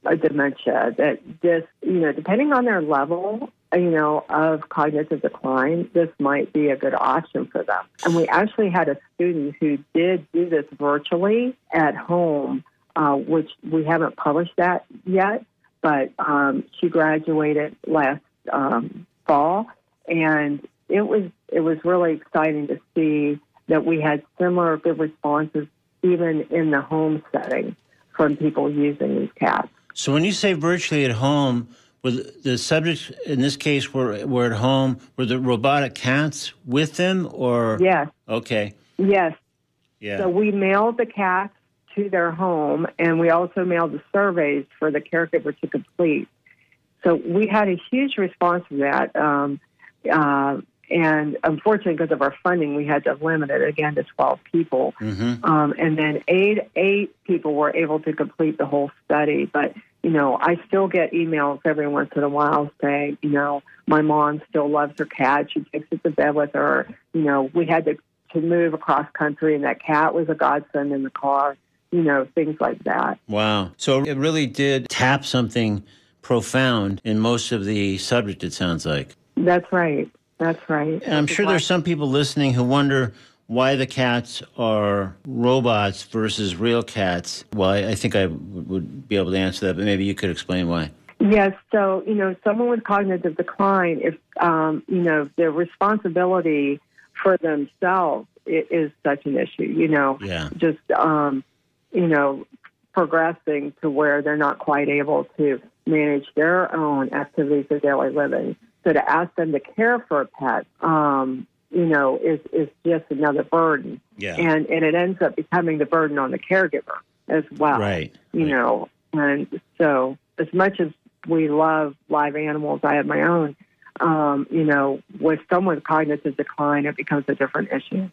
[0.05, 5.89] a dementia that this, you know, depending on their level, you know, of cognitive decline,
[5.93, 7.85] this might be a good option for them.
[8.05, 12.63] And we actually had a student who did do this virtually at home,
[12.95, 15.45] uh, which we haven't published that yet,
[15.81, 19.67] but um, she graduated last um, fall,
[20.07, 25.67] and it was it was really exciting to see that we had similar good responses
[26.03, 27.75] even in the home setting
[28.15, 29.69] from people using these cats.
[29.93, 31.69] So when you say virtually at home,
[32.03, 34.99] were the subjects in this case were were at home?
[35.17, 38.09] Were the robotic cats with them, or yes?
[38.27, 38.73] Okay.
[38.97, 39.33] Yes.
[39.99, 40.17] Yeah.
[40.17, 41.53] So we mailed the cats
[41.95, 46.27] to their home, and we also mailed the surveys for the caregiver to complete.
[47.03, 49.15] So we had a huge response to that.
[49.15, 49.59] Um,
[50.11, 50.57] uh,
[50.93, 54.93] and unfortunately, because of our funding, we had to limit it again to 12 people.
[55.01, 55.43] Mm-hmm.
[55.43, 59.45] Um, and then eight eight people were able to complete the whole study.
[59.45, 63.63] But you know, I still get emails every once in a while saying, you know,
[63.87, 65.47] my mom still loves her cat.
[65.51, 66.87] She takes it to bed with her.
[67.13, 67.97] You know, we had to
[68.33, 71.57] to move across country, and that cat was a godsend in the car.
[71.91, 73.19] you know, things like that.
[73.27, 73.71] Wow.
[73.77, 75.83] So it really did tap something
[76.21, 79.15] profound in most of the subject, it sounds like.
[79.37, 80.09] That's right.
[80.43, 81.01] That's right.
[81.03, 83.13] And I'm sure there's some people listening who wonder
[83.47, 87.45] why the cats are robots versus real cats.
[87.53, 90.13] Well, I, I think I w- would be able to answer that, but maybe you
[90.13, 90.91] could explain why.
[91.21, 96.81] Yes, so you know, someone with cognitive decline, if um, you know, their responsibility
[97.21, 99.63] for themselves is such an issue.
[99.63, 100.49] You know, Yeah.
[100.57, 101.45] just um,
[101.93, 102.45] you know,
[102.93, 108.57] progressing to where they're not quite able to manage their own activities of daily living.
[108.83, 113.05] So to ask them to care for a pet, um, you know, is is just
[113.09, 114.35] another burden, Yeah.
[114.35, 116.97] and and it ends up becoming the burden on the caregiver
[117.29, 118.13] as well right.
[118.33, 118.49] you right.
[118.49, 118.89] know.
[119.13, 120.89] And so, as much as
[121.27, 123.55] we love live animals, I have my own.
[123.99, 128.09] Um, you know, with someone with cognitive decline, it becomes a different issue.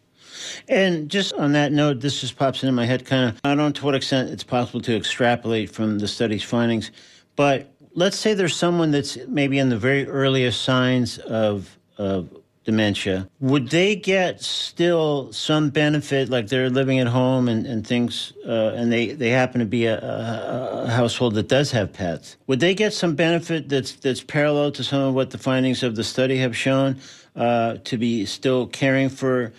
[0.68, 3.40] And just on that note, this just pops into my head kind of.
[3.42, 6.90] I don't know to what extent it's possible to extrapolate from the study's findings,
[7.34, 12.28] but let's say there's someone that's maybe in the very earliest signs of, of
[12.64, 13.28] dementia.
[13.40, 18.72] Would they get still some benefit, like they're living at home and, and things, uh,
[18.76, 22.36] and they, they happen to be a, a, household that does have pets?
[22.46, 25.96] Would they get some benefit that's, that's parallel to some of what the findings of
[25.96, 26.96] the study have shown
[27.34, 29.52] uh, to be still caring for?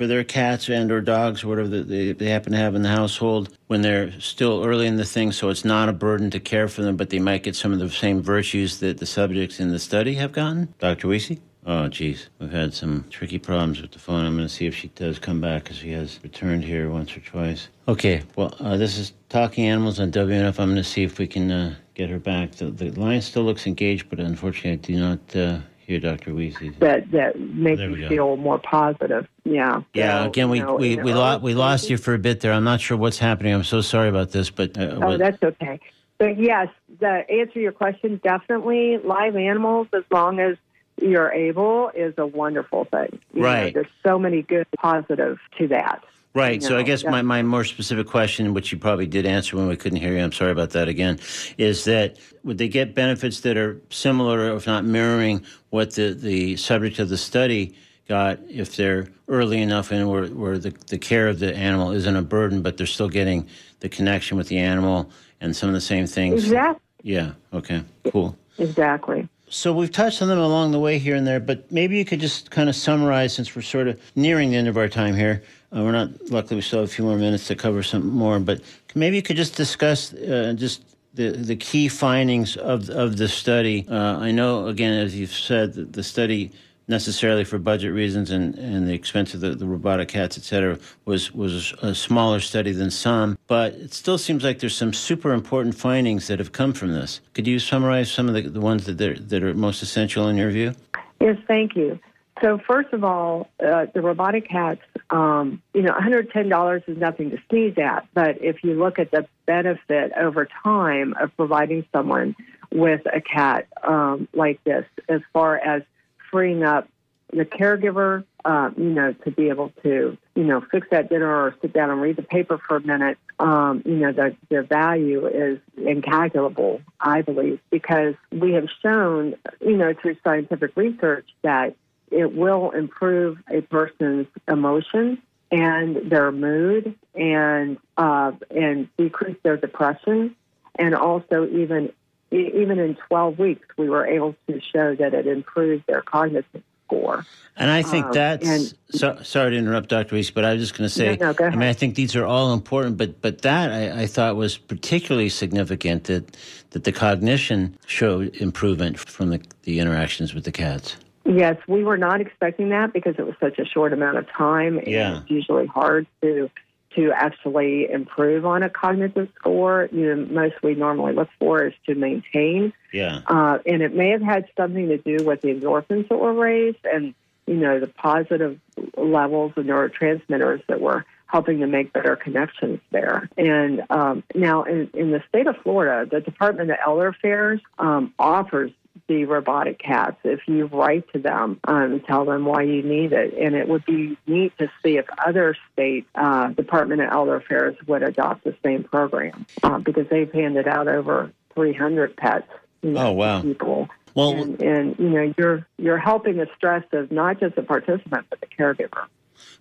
[0.00, 3.54] For their cats and or dogs whatever they, they happen to have in the household
[3.66, 6.80] when they're still early in the thing so it's not a burden to care for
[6.80, 9.78] them but they might get some of the same virtues that the subjects in the
[9.78, 10.72] study have gotten.
[10.78, 11.38] Dr Wiese?
[11.66, 12.30] oh geez.
[12.38, 14.24] We've had some tricky problems with the phone.
[14.24, 17.14] I'm going to see if she does come back because she has returned here once
[17.14, 17.68] or twice.
[17.86, 21.26] Okay well uh, this is talking animals on WMNF i'm going to see if we
[21.26, 22.52] can uh, get her back.
[22.52, 25.58] The, the line still looks engaged but unfortunately i do not uh,
[25.90, 26.56] hear dr Wiese.
[26.78, 29.26] That that makes There you feel more positive.
[29.44, 29.82] Yeah.
[29.92, 32.40] Yeah, So, again, we you know, we, we, lo- we lost you for a bit
[32.40, 32.52] there.
[32.52, 33.52] I'm not sure what's happening.
[33.52, 35.80] I'm so sorry about this, but uh, Oh, what- that's okay.
[36.18, 36.68] But yes,
[37.00, 40.56] the answer to your question, definitely live animals, as long as
[41.00, 43.18] you're able, is a wonderful thing.
[43.32, 43.72] You know, Right.
[43.74, 46.04] there's so many good positives to that.
[46.34, 46.60] Right.
[46.60, 49.68] you So I guess my, my more specific question, which you probably did answer when
[49.68, 51.18] we couldn't hear you, I'm sorry about that again,
[51.58, 56.56] is that would they get benefits that are similar, if not mirroring, what the, the
[56.56, 57.74] subject of the study
[58.08, 62.16] got if they're early enough and where, where the, the care of the animal isn't
[62.16, 63.48] a burden, but they're still getting
[63.80, 66.44] the connection with the animal and some of the same things?
[66.44, 66.82] Exactly.
[67.02, 67.32] Yeah.
[67.52, 67.82] Okay.
[68.10, 68.36] Cool.
[68.58, 69.28] Exactly.
[69.48, 72.20] So we've touched on them along the way here and there, but maybe you could
[72.20, 75.42] just kind of summarize since we're sort of nearing the end of our time here.
[75.74, 78.40] Uh, we're not, luckily, we still have a few more minutes to cover some more,
[78.40, 78.60] but
[78.94, 83.86] maybe you could just discuss uh, just the, the key findings of, of the study.
[83.88, 86.50] Uh, I know, again, as you've said, that the study
[86.88, 90.76] necessarily for budget reasons and, and the expense of the, the robotic cats, et cetera,
[91.04, 95.32] was, was a smaller study than some, but it still seems like there's some super
[95.32, 97.20] important findings that have come from this.
[97.34, 100.50] Could you summarize some of the, the ones that, that are most essential in your
[100.50, 100.74] view?
[101.20, 101.96] Yes, thank you.
[102.42, 107.38] So first of all, uh, the robotic cats, um, you know, $110 is nothing to
[107.48, 112.34] sneeze at, but if you look at the benefit over time of providing someone
[112.72, 115.82] with a cat um, like this, as far as
[116.30, 116.88] freeing up
[117.32, 121.54] the caregiver, uh, you know, to be able to, you know, fix that dinner or
[121.60, 125.26] sit down and read the paper for a minute, um, you know, the, the value
[125.26, 131.76] is incalculable, I believe, because we have shown, you know, through scientific research that
[132.10, 135.18] it will improve a person's emotions
[135.52, 140.34] and their mood and uh, and decrease their depression
[140.76, 141.92] and also even
[142.30, 147.24] even in 12 weeks we were able to show that it improved their cognitive score
[147.56, 150.14] And I think Um, that's and- so, sorry to interrupt, Dr.
[150.16, 151.16] Wiese, but I was just going to say.
[151.20, 151.62] No, no, I mean.
[151.62, 156.04] I think these are all important, but but that I, I thought was particularly significant
[156.04, 156.36] that
[156.70, 160.96] that the cognition showed improvement from the, the interactions with the cats.
[161.24, 164.78] Yes, we were not expecting that because it was such a short amount of time.
[164.78, 165.20] And Yeah.
[165.20, 166.50] It's usually hard to
[166.96, 169.88] to actually improve on a cognitive score.
[169.92, 172.72] You know, most we normally look for is to maintain.
[172.92, 176.32] Yeah, Uh, and it may have had something to do with the endorphins that were
[176.32, 177.14] raised and,
[177.46, 178.58] you know, the positive
[178.96, 183.28] levels of neurotransmitters that were helping to make better connections there.
[183.38, 188.12] And um, now in, in the state of Florida, the Department of Elder Affairs um,
[188.18, 188.72] offers
[189.08, 193.12] the robotic cats if you write to them um, and tell them why you need
[193.12, 193.34] it.
[193.34, 197.76] And it would be neat to see if other state uh, Department of Elder Affairs
[197.86, 202.46] would adopt the same program uh, because they've handed out over 300 pets.
[202.82, 203.40] You know, Oh, wow.
[203.42, 203.88] to people.
[204.14, 208.26] Well- and, and you know you're you're helping the stress of not just the participant
[208.28, 209.06] but the caregiver.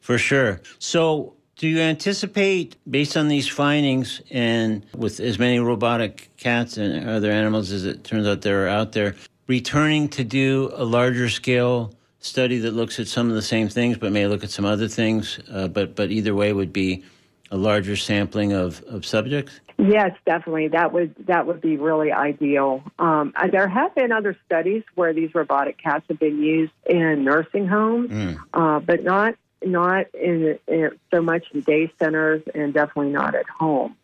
[0.02, 0.60] for sure.
[0.80, 7.10] So Do you anticipate, based on these findings and with as many robotic cats and
[7.10, 9.16] other animals as it turns out there are out there,
[9.47, 13.97] returning to do a larger scale study that looks at some of the same things
[13.97, 17.03] but may look at some other things, uh, but, but either way would be
[17.51, 19.60] a larger sampling of, of subjects?
[19.78, 20.70] Yes, definitely.
[20.70, 22.84] That would that would be really ideal.
[22.99, 27.26] Um, uh, there have been other studies where these robotic cats have been used in
[27.26, 28.39] nursing homes, Mm.
[28.53, 33.47] uh, but not not in, in so much in day centers and definitely not at
[33.47, 33.95] home.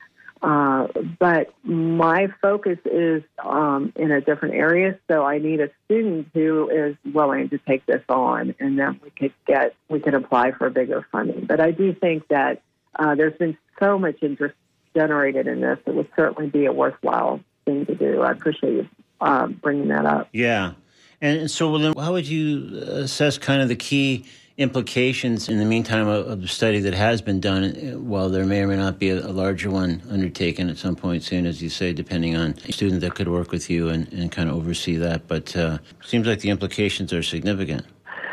[0.41, 0.87] Uh,
[1.17, 6.69] but my focus is um, in a different area, so I need a student who
[6.69, 10.69] is willing to take this on, and then we could get we could apply for
[10.69, 11.45] bigger funding.
[11.45, 12.61] But I do think that
[12.95, 14.55] uh, there's been so much interest
[14.93, 18.21] generated in this; it would certainly be a worthwhile thing to do.
[18.21, 18.89] I appreciate you
[19.21, 20.29] uh, bringing that up.
[20.31, 20.73] Yeah.
[21.21, 24.25] And so, well, then, how would you assess kind of the key
[24.57, 27.63] implications in the meantime of, of the study that has been done?
[27.63, 30.95] uh, While there may or may not be a, a larger one undertaken at some
[30.95, 34.11] point soon, as you say, depending on a student that could work with you and,
[34.13, 35.27] and kind of oversee that.
[35.27, 37.85] But uh, seems like the implications are significant.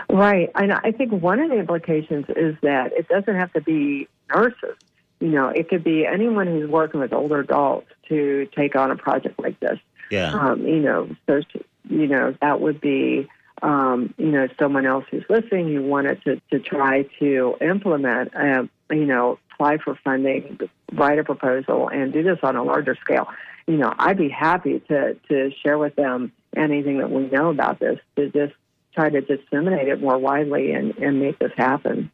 [0.09, 0.51] Right.
[0.55, 4.77] And I think one of the implications is that it doesn't have to be nurses.
[5.21, 8.97] You know, it could be anyone who's working with older adults to take on a
[8.97, 9.79] project like this.
[10.11, 10.33] Yeah.
[10.33, 11.41] Um, you know, so
[11.89, 13.29] you know that would be
[13.63, 18.33] um, you know someone else who's listening you wanted to to try to implement.
[18.35, 20.59] Um, you know, apply for funding,
[20.93, 23.29] write a proposal, and do this on a larger scale.
[23.67, 27.79] You know, I'd be happy to to share with them anything that we know about
[27.79, 28.55] this to just
[28.95, 32.11] try to disseminate it more widely and, and make this happen.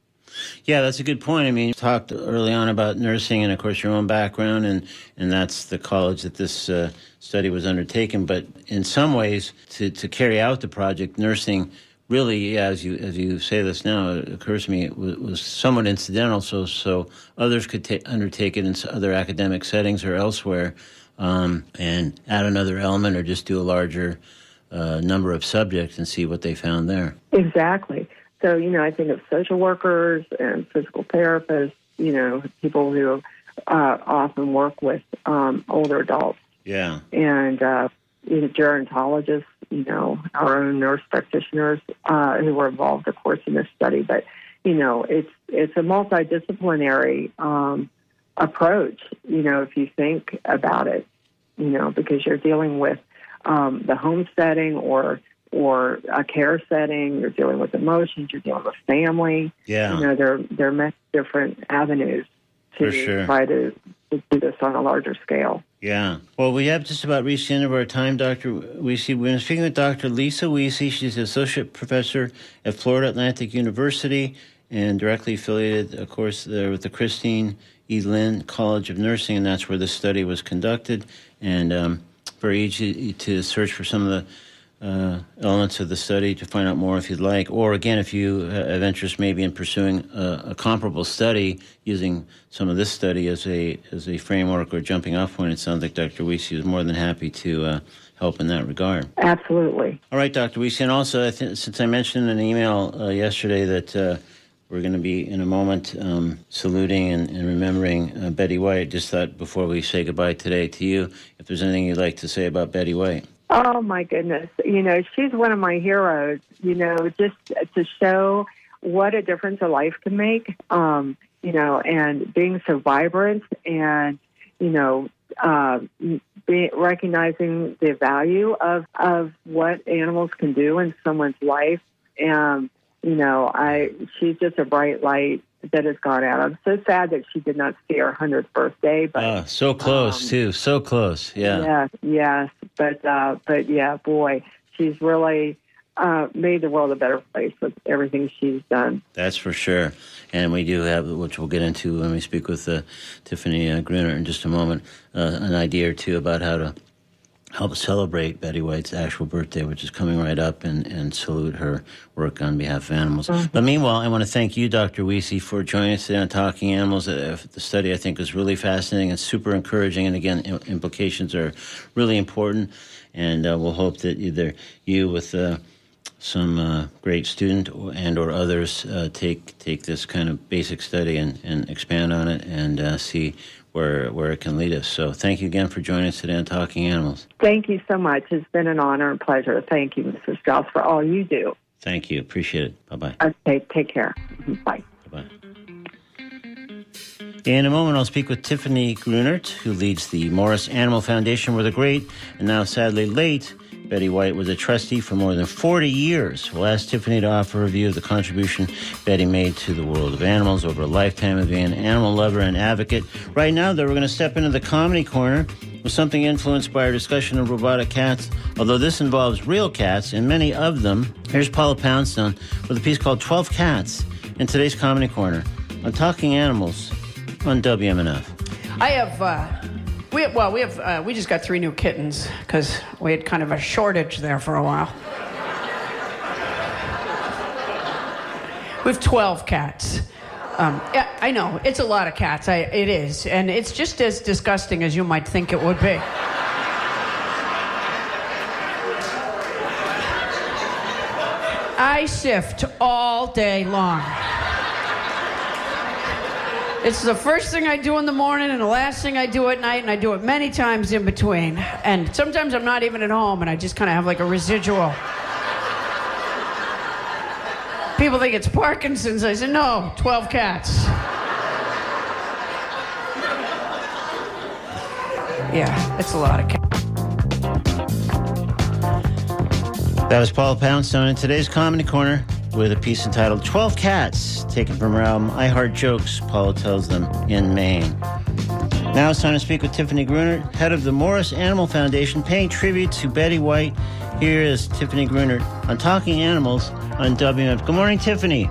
[0.64, 1.48] Yeah, that's a good point.
[1.48, 4.86] I mean, you talked early on about nursing and, of course, your own background, and,
[5.16, 8.26] and that's the college that this uh, study was undertaken.
[8.26, 11.70] But in some ways, to, to carry out the project, nursing
[12.08, 15.40] really, as you as you say this now, it occurs to me, it was, was
[15.40, 16.40] somewhat incidental.
[16.40, 20.74] So so others could ta- undertake it in other academic settings or elsewhere,
[21.18, 24.18] um, and add another element or just do a larger
[24.70, 27.14] uh, number of subjects and see what they found there.
[27.32, 28.08] Exactly.
[28.42, 33.22] So, you know, I think of social workers and physical therapists, you know, people who
[33.66, 37.00] uh, often work with um, older adults Yeah.
[37.12, 37.88] and uh,
[38.24, 43.40] you know, gerontologists, you know, our own nurse practitioners uh, who were involved, of course,
[43.46, 44.02] in this study.
[44.02, 44.24] But,
[44.64, 47.90] you know, it's, it's a multidisciplinary um,
[48.36, 51.06] approach, you know, if you think about it,
[51.56, 52.98] you know, because you're dealing with
[53.44, 55.20] um, the home setting or
[55.52, 57.20] or a care setting.
[57.20, 58.30] You're dealing with emotions.
[58.32, 59.52] You're dealing with family.
[59.66, 59.98] Yeah.
[59.98, 62.26] You know, there there are many different avenues
[62.78, 63.26] to sure.
[63.26, 63.72] try to,
[64.10, 65.62] to do this on a larger scale.
[65.80, 66.18] Yeah.
[66.36, 68.54] Well, we have just about reached the end of our time, Dr.
[68.54, 69.08] Wiese.
[69.08, 70.08] We've been speaking with Dr.
[70.08, 70.92] Lisa Wiese.
[70.92, 72.32] She's an associate professor
[72.64, 74.36] at Florida Atlantic University
[74.70, 77.56] and directly affiliated, of course, there with the Christine
[77.88, 78.00] E.
[78.00, 81.06] Lynn College of Nursing, and that's where this study was conducted.
[81.40, 82.02] And um,
[82.40, 84.26] very easy to search for some of the
[84.80, 87.50] uh, elements of the study to find out more if you'd like.
[87.50, 92.68] Or again, if you have interest maybe in pursuing a, a comparable study using some
[92.68, 95.94] of this study as a as a framework or jumping off point, it sounds like
[95.94, 96.24] Dr.
[96.24, 97.80] Wiese is more than happy to uh,
[98.16, 99.08] help in that regard.
[99.18, 100.00] Absolutely.
[100.12, 100.60] All right, Dr.
[100.60, 100.80] Wiese.
[100.80, 104.16] And also, I think, since I mentioned in an email uh, yesterday that uh,
[104.68, 108.90] we're going to be in a moment um, saluting and, and remembering uh, Betty White,
[108.90, 112.28] just thought before we say goodbye today to you, if there's anything you'd like to
[112.28, 113.24] say about Betty White.
[113.50, 114.50] Oh my goodness.
[114.64, 118.46] You know, she's one of my heroes, you know, just to show
[118.80, 120.54] what a difference a life can make.
[120.70, 124.18] Um, you know, and being so vibrant and,
[124.58, 125.08] you know,
[125.42, 125.80] uh,
[126.46, 131.80] be, recognizing the value of, of what animals can do in someone's life.
[132.18, 132.70] And,
[133.02, 136.40] you know, I, she's just a bright light that has gone out.
[136.40, 140.22] I'm so sad that she did not see her 100th birthday, but Oh, so close
[140.22, 140.52] Um, too.
[140.52, 141.32] So close.
[141.36, 141.60] Yeah.
[141.62, 144.42] Yes, yes, but uh, but yeah, boy,
[144.76, 145.56] she's really
[145.96, 149.02] uh, made the world a better place with everything she's done.
[149.14, 149.92] That's for sure.
[150.32, 152.82] And we do have, which we'll get into when we speak with uh,
[153.24, 154.84] Tiffany uh, Grunert in just a moment,
[155.14, 156.74] uh, an idea or two about how to
[157.52, 161.82] help celebrate Betty White's actual birthday, which is coming right up, and, and salute her
[162.14, 163.28] work on behalf of animals.
[163.52, 165.04] But meanwhile, I want to thank you, Dr.
[165.04, 167.08] Wiese, for joining us today on Talking Animals.
[167.08, 170.06] Uh, the study, I think, is really fascinating and super encouraging.
[170.06, 171.52] And again, implications are
[171.94, 172.70] really important.
[173.14, 175.58] And uh, we'll hope that either you, with uh,
[176.18, 181.16] some uh, great student and or others uh, take take this kind of basic study
[181.16, 183.34] and, and expand on it and uh, see
[183.72, 184.88] where where it can lead us.
[184.88, 187.26] So thank you again for joining us today on Talking Animals.
[187.40, 188.24] Thank you so much.
[188.30, 189.62] It's been an honor and pleasure.
[189.68, 190.38] Thank you, Mrs.
[190.40, 191.56] Strauss, for all you do.
[191.80, 192.20] Thank you.
[192.20, 192.86] Appreciate it.
[192.88, 193.14] Bye bye.
[193.46, 194.14] Okay, take care.
[194.64, 194.82] Bye.
[195.10, 195.24] Bye bye.
[197.44, 201.62] In a moment, I'll speak with Tiffany Grunert, who leads the Morris Animal Foundation, where
[201.62, 203.54] the great and now sadly late
[203.88, 206.52] Betty White was a trustee for more than 40 years.
[206.52, 208.68] We'll ask Tiffany to offer a view of the contribution
[209.06, 212.40] Betty made to the world of animals over a lifetime of being an animal lover
[212.40, 213.04] and advocate.
[213.34, 215.46] Right now, though, we're going to step into the comedy corner
[215.82, 220.28] with something influenced by our discussion of robotic cats, although this involves real cats and
[220.28, 221.14] many of them.
[221.30, 222.36] Here's Paula Poundstone
[222.68, 224.04] with a piece called 12 Cats
[224.38, 225.44] in today's Comedy Corner
[225.82, 226.90] on Talking Animals
[227.46, 228.26] on WMNF.
[228.80, 229.48] I have, uh,
[230.12, 233.42] we well, we have, uh, we just got three new kittens because we had kind
[233.42, 234.92] of a shortage there for a while.
[238.84, 240.00] we have 12 cats.
[240.56, 242.48] Um, yeah, I know it's a lot of cats.
[242.48, 246.00] I, it is, and it's just as disgusting as you might think it would be.
[251.80, 254.02] I sift all day long.
[256.88, 259.50] It's the first thing I do in the morning and the last thing I do
[259.50, 261.58] at night, and I do it many times in between.
[261.84, 264.24] And sometimes I'm not even at home, and I just kind of have like a
[264.24, 264.94] residual.
[267.98, 269.22] People think it's Parkinson's.
[269.22, 270.86] I said, no, 12 cats.
[275.52, 276.84] Yeah, it's a lot of cats.
[280.08, 282.24] That was Paul Poundstone in today's Comedy Corner
[282.58, 286.88] with a piece entitled 12 Cats, taken from her album I Heart Jokes, Paula tells
[286.88, 287.96] them in Maine.
[288.92, 292.48] Now it's time to speak with Tiffany Grunert, head of the Morris Animal Foundation, paying
[292.48, 293.76] tribute to Betty White.
[294.18, 297.64] Here is Tiffany Grunert on Talking Animals on WMNF.
[297.64, 298.50] Good morning, Tiffany.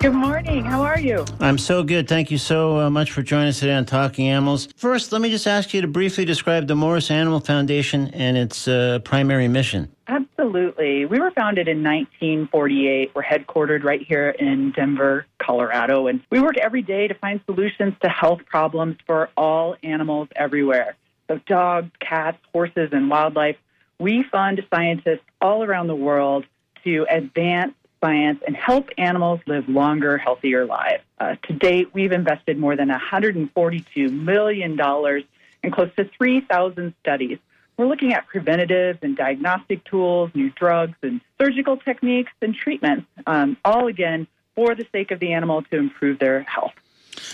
[0.00, 0.64] Good morning.
[0.64, 1.24] How are you?
[1.38, 2.08] I'm so good.
[2.08, 4.68] Thank you so uh, much for joining us today on Talking Animals.
[4.76, 8.66] First, let me just ask you to briefly describe the Morris Animal Foundation and its
[8.66, 9.94] uh, primary mission.
[10.08, 10.23] Absolutely.
[10.54, 13.10] We were founded in 1948.
[13.12, 17.94] We're headquartered right here in Denver, Colorado, and we work every day to find solutions
[18.02, 20.94] to health problems for all animals everywhere.
[21.26, 23.56] So, dogs, cats, horses, and wildlife.
[23.98, 26.44] We fund scientists all around the world
[26.84, 31.02] to advance science and help animals live longer, healthier lives.
[31.18, 34.78] Uh, to date, we've invested more than $142 million
[35.64, 37.38] in close to 3,000 studies.
[37.76, 43.56] We're looking at preventative and diagnostic tools, new drugs, and surgical techniques and treatments, um,
[43.64, 46.72] all again for the sake of the animal to improve their health.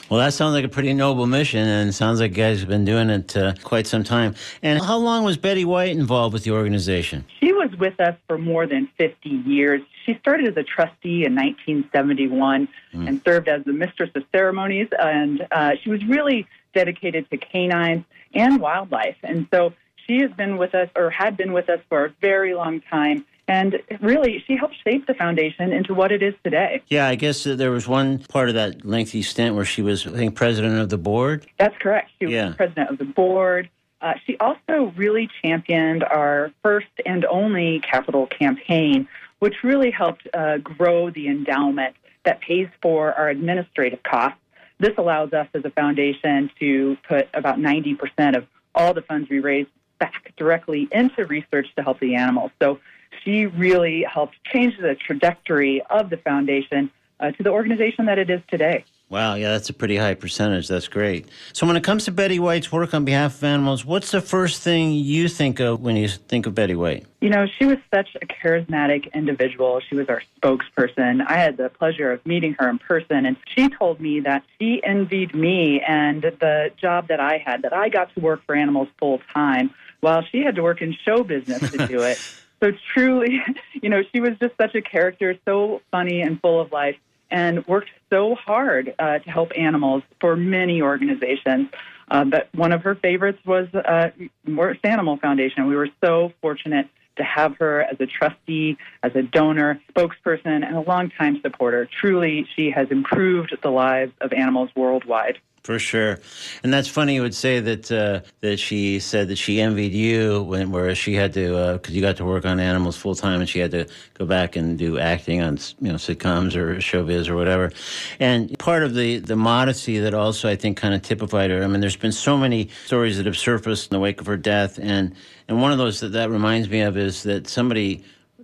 [0.08, 2.84] Well, that sounds like a pretty noble mission, and sounds like you guys have been
[2.84, 4.34] doing it uh, quite some time.
[4.62, 7.24] And how long was Betty White involved with the organization?
[7.40, 9.82] She was with us for more than 50 years.
[10.04, 13.08] She started as a trustee in 1971 mm.
[13.08, 18.04] and served as the mistress of ceremonies, and uh, she was really dedicated to canines
[18.34, 19.16] and wildlife.
[19.22, 19.72] And so
[20.10, 23.24] she has been with us, or had been with us for a very long time.
[23.46, 26.82] And really, she helped shape the foundation into what it is today.
[26.88, 30.10] Yeah, I guess there was one part of that lengthy stint where she was, I
[30.10, 31.46] think, president of the board.
[31.58, 32.10] That's correct.
[32.18, 32.54] She was yeah.
[32.56, 33.68] president of the board.
[34.00, 39.08] Uh, she also really championed our first and only capital campaign,
[39.40, 41.94] which really helped uh, grow the endowment
[42.24, 44.38] that pays for our administrative costs.
[44.78, 49.40] This allows us as a foundation to put about 90% of all the funds we
[49.40, 49.66] raise
[50.00, 52.50] back directly into research to help the animals.
[52.60, 52.80] So
[53.22, 56.90] she really helped change the trajectory of the foundation
[57.20, 58.84] uh, to the organization that it is today.
[59.10, 60.68] Wow, yeah, that's a pretty high percentage.
[60.68, 61.26] That's great.
[61.52, 64.62] So, when it comes to Betty White's work on behalf of animals, what's the first
[64.62, 67.06] thing you think of when you think of Betty White?
[67.20, 69.80] You know, she was such a charismatic individual.
[69.80, 71.26] She was our spokesperson.
[71.26, 74.80] I had the pleasure of meeting her in person, and she told me that she
[74.84, 78.86] envied me and the job that I had, that I got to work for animals
[79.00, 82.16] full time while she had to work in show business to do it.
[82.62, 83.42] so, truly,
[83.82, 86.94] you know, she was just such a character, so funny and full of life
[87.30, 91.68] and worked so hard uh, to help animals for many organizations.
[92.10, 94.10] Uh, but one of her favorites was uh,
[94.44, 95.66] Morris Animal Foundation.
[95.66, 100.76] We were so fortunate to have her as a trustee, as a donor, spokesperson, and
[100.76, 101.86] a longtime supporter.
[101.86, 105.38] Truly, she has improved the lives of animals worldwide.
[105.62, 106.18] For sure,
[106.62, 107.16] and that's funny.
[107.16, 111.14] You would say that uh, that she said that she envied you when, whereas she
[111.14, 113.70] had to because uh, you got to work on animals full time, and she had
[113.72, 117.72] to go back and do acting on you know sitcoms or showbiz or whatever.
[118.18, 121.62] And part of the the modesty that also I think kind of typified her.
[121.62, 124.38] I mean, there's been so many stories that have surfaced in the wake of her
[124.38, 125.14] death, and
[125.46, 128.02] and one of those that that reminds me of is that somebody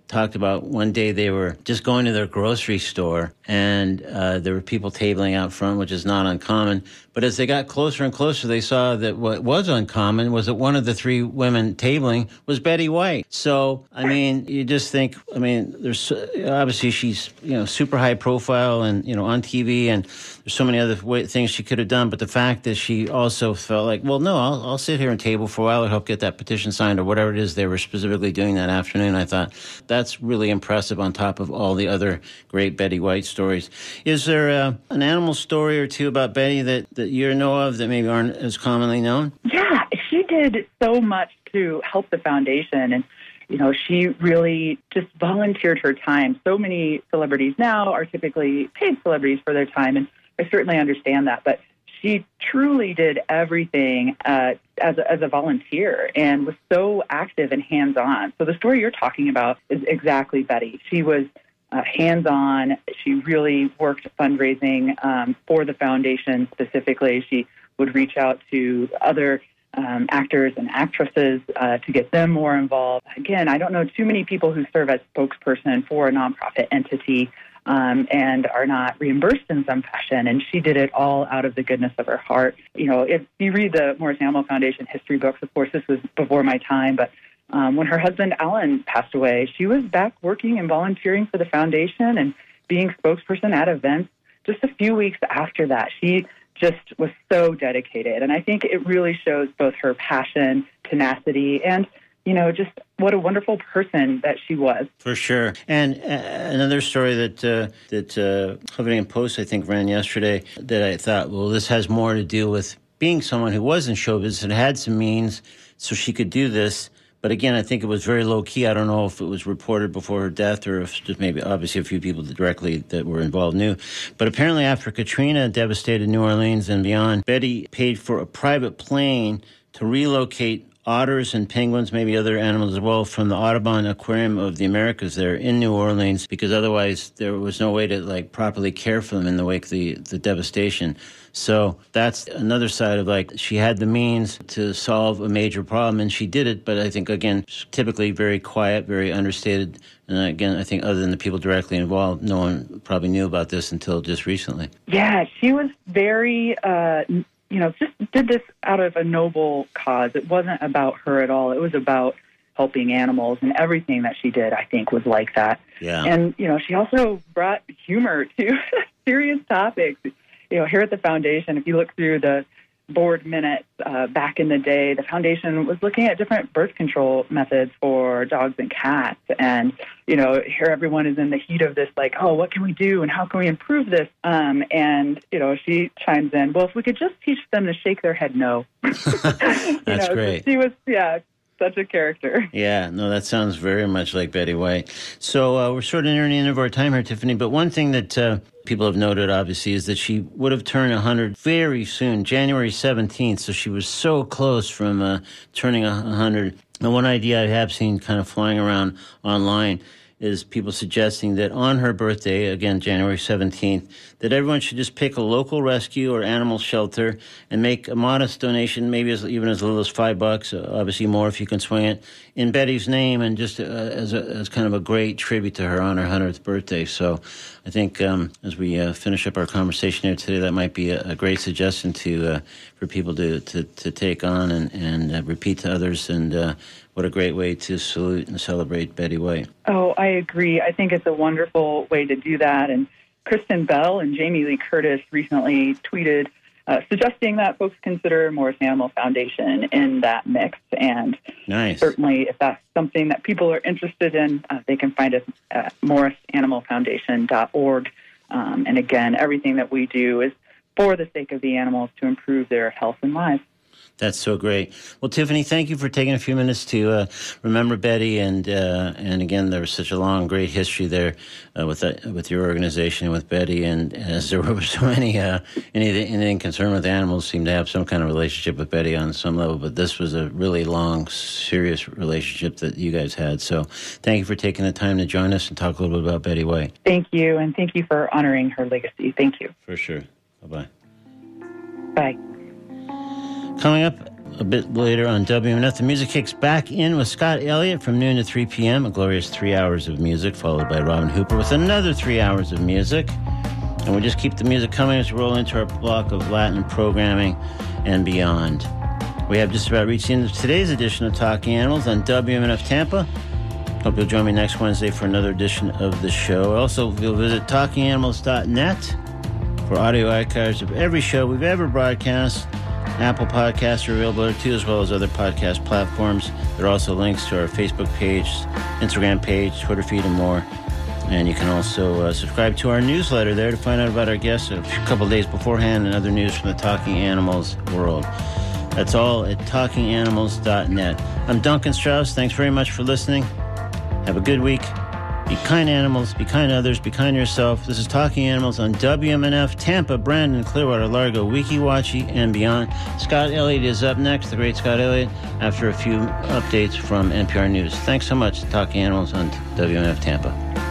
[0.09, 4.55] talked about one day they were just going to their grocery store and uh, there
[4.55, 6.85] were people tabling out front, which is not uncommon.
[7.17, 10.55] But as they got closer and closer, they saw that what was uncommon was that
[10.55, 13.25] one of the three women tabling was Betty White.
[13.31, 18.12] So, I mean, you just think, I mean, there's obviously she's, you know, super high
[18.12, 21.79] profile and, you know, on TV and there's so many other way, things she could
[21.79, 22.11] have done.
[22.11, 25.19] But the fact that she also felt like, well, no, I'll, I'll sit here and
[25.19, 27.67] table for a while and help get that petition signed or whatever it is they
[27.67, 29.14] were specifically doing that afternoon.
[29.14, 29.55] I thought
[29.87, 33.71] that's really impressive on top of all the other great Betty White stories.
[34.05, 37.79] Is there uh, an animal story or two about Betty that, that you know of
[37.79, 39.33] that maybe aren't as commonly known?
[39.45, 43.05] Yeah, she did so much to help the foundation and
[43.49, 46.41] you know, she really just volunteered her time.
[46.45, 51.29] So many celebrities now are typically paid celebrities for their time, and I certainly understand
[51.29, 51.43] that.
[51.45, 51.61] But
[52.01, 57.63] she truly did everything uh, as, a, as a volunteer and was so active and
[57.63, 58.33] hands on.
[58.39, 60.81] So the story you're talking about is exactly Betty.
[60.91, 61.25] She was
[61.73, 62.77] uh, hands on.
[63.03, 67.25] She really worked fundraising um, for the foundation specifically.
[67.29, 67.47] She
[67.79, 69.43] would reach out to other
[69.75, 73.07] um, actors and actresses uh, to get them more involved.
[73.17, 77.31] Again, I don't know too many people who serve as spokesperson for a nonprofit entity
[77.67, 80.29] um, and are not reimbursed in some fashion.
[80.29, 82.57] And she did it all out of the goodness of her heart.
[82.75, 85.99] You know, if you read the Morris Animal Foundation history books, of course, this was
[86.17, 87.11] before my time, but
[87.51, 91.44] um, when her husband Alan passed away, she was back working and volunteering for the
[91.44, 92.34] foundation and
[92.68, 94.11] being spokesperson at events.
[94.44, 98.22] Just a few weeks after that, she just was so dedicated.
[98.22, 101.86] And I think it really shows both her passion, tenacity, and
[102.24, 104.86] you know, just what a wonderful person that she was.
[104.99, 105.55] For sure.
[105.68, 110.82] And uh, another story that uh, that uh, Huffington Post I think ran yesterday that
[110.82, 114.18] I thought, well, this has more to do with being someone who was in show
[114.18, 115.40] business and had some means,
[115.76, 116.90] so she could do this.
[117.27, 118.68] But again, I think it was very low key.
[118.68, 121.81] I don't know if it was reported before her death or if just maybe obviously
[121.81, 123.74] a few people directly that were involved knew.
[124.16, 129.43] But apparently, after Katrina devastated New Orleans and beyond, Betty paid for a private plane
[129.72, 134.57] to relocate otters and penguins, maybe other animals as well, from the Audubon Aquarium of
[134.57, 138.70] the Americas there in New Orleans, because otherwise there was no way to like properly
[138.70, 140.97] care for them in the wake of the, the devastation.
[141.37, 146.01] So that's another side of like she had the means to solve a major problem
[146.01, 149.78] and she did it, but I think again, typically very quiet, very understated.
[150.09, 153.51] And again, I think other than the people directly involved, no one probably knew about
[153.51, 154.70] this until just recently.
[154.87, 157.05] Yeah, she was very uh,
[157.51, 160.12] you know, just did this out of a noble cause.
[160.14, 161.53] It wasn't about her at all.
[161.53, 162.16] It was about
[162.55, 165.61] helping animals, and everything that she did, I think, was like that.
[165.80, 166.05] Yeah.
[166.05, 168.59] And you know, she also brought humor to
[169.07, 170.01] serious topics.
[170.51, 172.44] You know, here at the foundation, if you look through the
[172.88, 177.26] board minutes uh, back in the day, the foundation was looking at different birth control
[177.30, 179.20] methods for dogs and cats.
[179.38, 179.72] And,
[180.07, 182.72] you know, here everyone is in the heat of this, like, oh, what can we
[182.72, 184.09] do and how can we improve this?
[184.22, 187.74] Um, and, you know, she chimes in, well, if we could just teach them to
[187.74, 188.66] shake their head no.
[188.82, 190.44] That's know, great.
[190.44, 191.18] She was, yeah,
[191.59, 192.49] such a character.
[192.53, 194.91] Yeah, no, that sounds very much like Betty White.
[195.19, 197.35] So uh, we're sort of nearing the end of our time here, Tiffany.
[197.35, 200.93] But one thing that uh, people have noted, obviously, is that she would have turned
[200.93, 203.41] 100 very soon, January 17th.
[203.41, 205.21] So she was so close from uh,
[205.53, 206.59] turning 100.
[206.81, 209.81] And one idea I have seen kind of flying around online
[210.19, 213.87] is people suggesting that on her birthday, again, January 17th,
[214.21, 217.19] that everyone should just pick a local rescue or animal shelter
[217.51, 221.29] and make a modest donation, maybe as, even as little as five bucks, obviously more
[221.29, 222.03] if you can swing it,
[222.35, 225.69] in Betty's name and just uh, as, a, as kind of a great tribute to
[225.69, 226.87] her on her 100th birthday.
[226.87, 227.21] So
[227.67, 230.91] I think um, as we uh, finish up our conversation here today, that might be
[230.91, 232.41] a, a great suggestion to uh,
[232.77, 236.09] for people to, to, to take on and, and uh, repeat to others.
[236.09, 236.55] And uh,
[236.97, 239.51] what a great way to salute and celebrate Betty White.
[239.66, 240.62] Oh, I agree.
[240.62, 242.70] I think it's a wonderful way to do that.
[242.70, 242.86] And
[243.26, 246.28] Kristen Bell and Jamie Lee Curtis recently tweeted
[246.66, 250.59] uh, suggesting that folks consider Morris Animal Foundation in that mix.
[250.72, 251.80] And Nice.
[251.80, 255.74] certainly, if that's something that people are interested in, uh, they can find us at
[255.82, 257.90] morrisanimalfoundation.org.
[258.30, 260.32] Um, and again, everything that we do is
[260.78, 263.42] for the sake of the animals to improve their health and lives.
[263.99, 264.72] That's so great.
[265.01, 267.07] Well, Tiffany, thank you for taking a few minutes to uh,
[267.42, 271.14] remember Betty, and uh, and again, there was such a long, great history there
[271.59, 275.18] uh, with that, with your organization and with Betty, and as there were so many
[275.18, 275.38] uh,
[275.74, 279.12] anything, anything concerned with animals seemed to have some kind of relationship with Betty on
[279.12, 283.40] some level, but this was a really long, serious relationship that you guys had.
[283.40, 286.09] So, thank you for taking the time to join us and talk a little bit
[286.09, 286.78] about Betty White.
[286.84, 289.12] Thank you, and thank you for honoring her legacy.
[289.16, 289.55] Thank you.
[289.64, 290.03] For sure.
[290.42, 290.68] Bye bye
[291.97, 292.36] bye.
[293.59, 293.95] Coming up
[294.39, 295.79] a bit later on WMNF.
[295.79, 299.31] The music kicks back in with Scott Elliott from noon to 3 p.m., a glorious
[299.31, 303.09] three hours of music, followed by Robin Hooper with another three hours of music.
[303.87, 306.65] And we just keep the music coming as we roll into our block of Latin
[306.65, 307.35] programming
[307.87, 308.69] and beyond.
[309.31, 312.67] We have just about reached the end of today's edition of Talking Animals on WMNF
[312.67, 313.05] Tampa.
[313.83, 316.57] Hope you'll join me next Wednesday for another edition of the show.
[316.57, 318.97] Also, you'll visit talkinganimals.net
[319.67, 322.47] for audio archives of every show we've ever broadcast.
[322.99, 326.32] Apple Podcasts are available there too, as well as other podcast platforms.
[326.57, 328.26] There are also links to our Facebook page,
[328.80, 330.42] Instagram page, Twitter feed, and more.
[331.09, 334.16] And you can also uh, subscribe to our newsletter there to find out about our
[334.16, 338.05] guests a couple days beforehand and other news from the Talking Animals world.
[338.72, 341.01] That's all at talkinganimals.net.
[341.28, 342.14] I'm Duncan Strauss.
[342.14, 343.22] Thanks very much for listening.
[344.05, 344.62] Have a good week.
[345.29, 347.66] Be kind animals, be kind others, be kind yourself.
[347.66, 352.72] This is Talking Animals on WMNF, Tampa, Brandon, Clearwater, Largo, Weeki Wachee, and beyond.
[353.01, 355.09] Scott Elliott is up next, the great Scott Elliott,
[355.41, 355.99] after a few
[356.29, 357.74] updates from NPR News.
[357.81, 360.66] Thanks so much, Talking Animals on WMNF Tampa.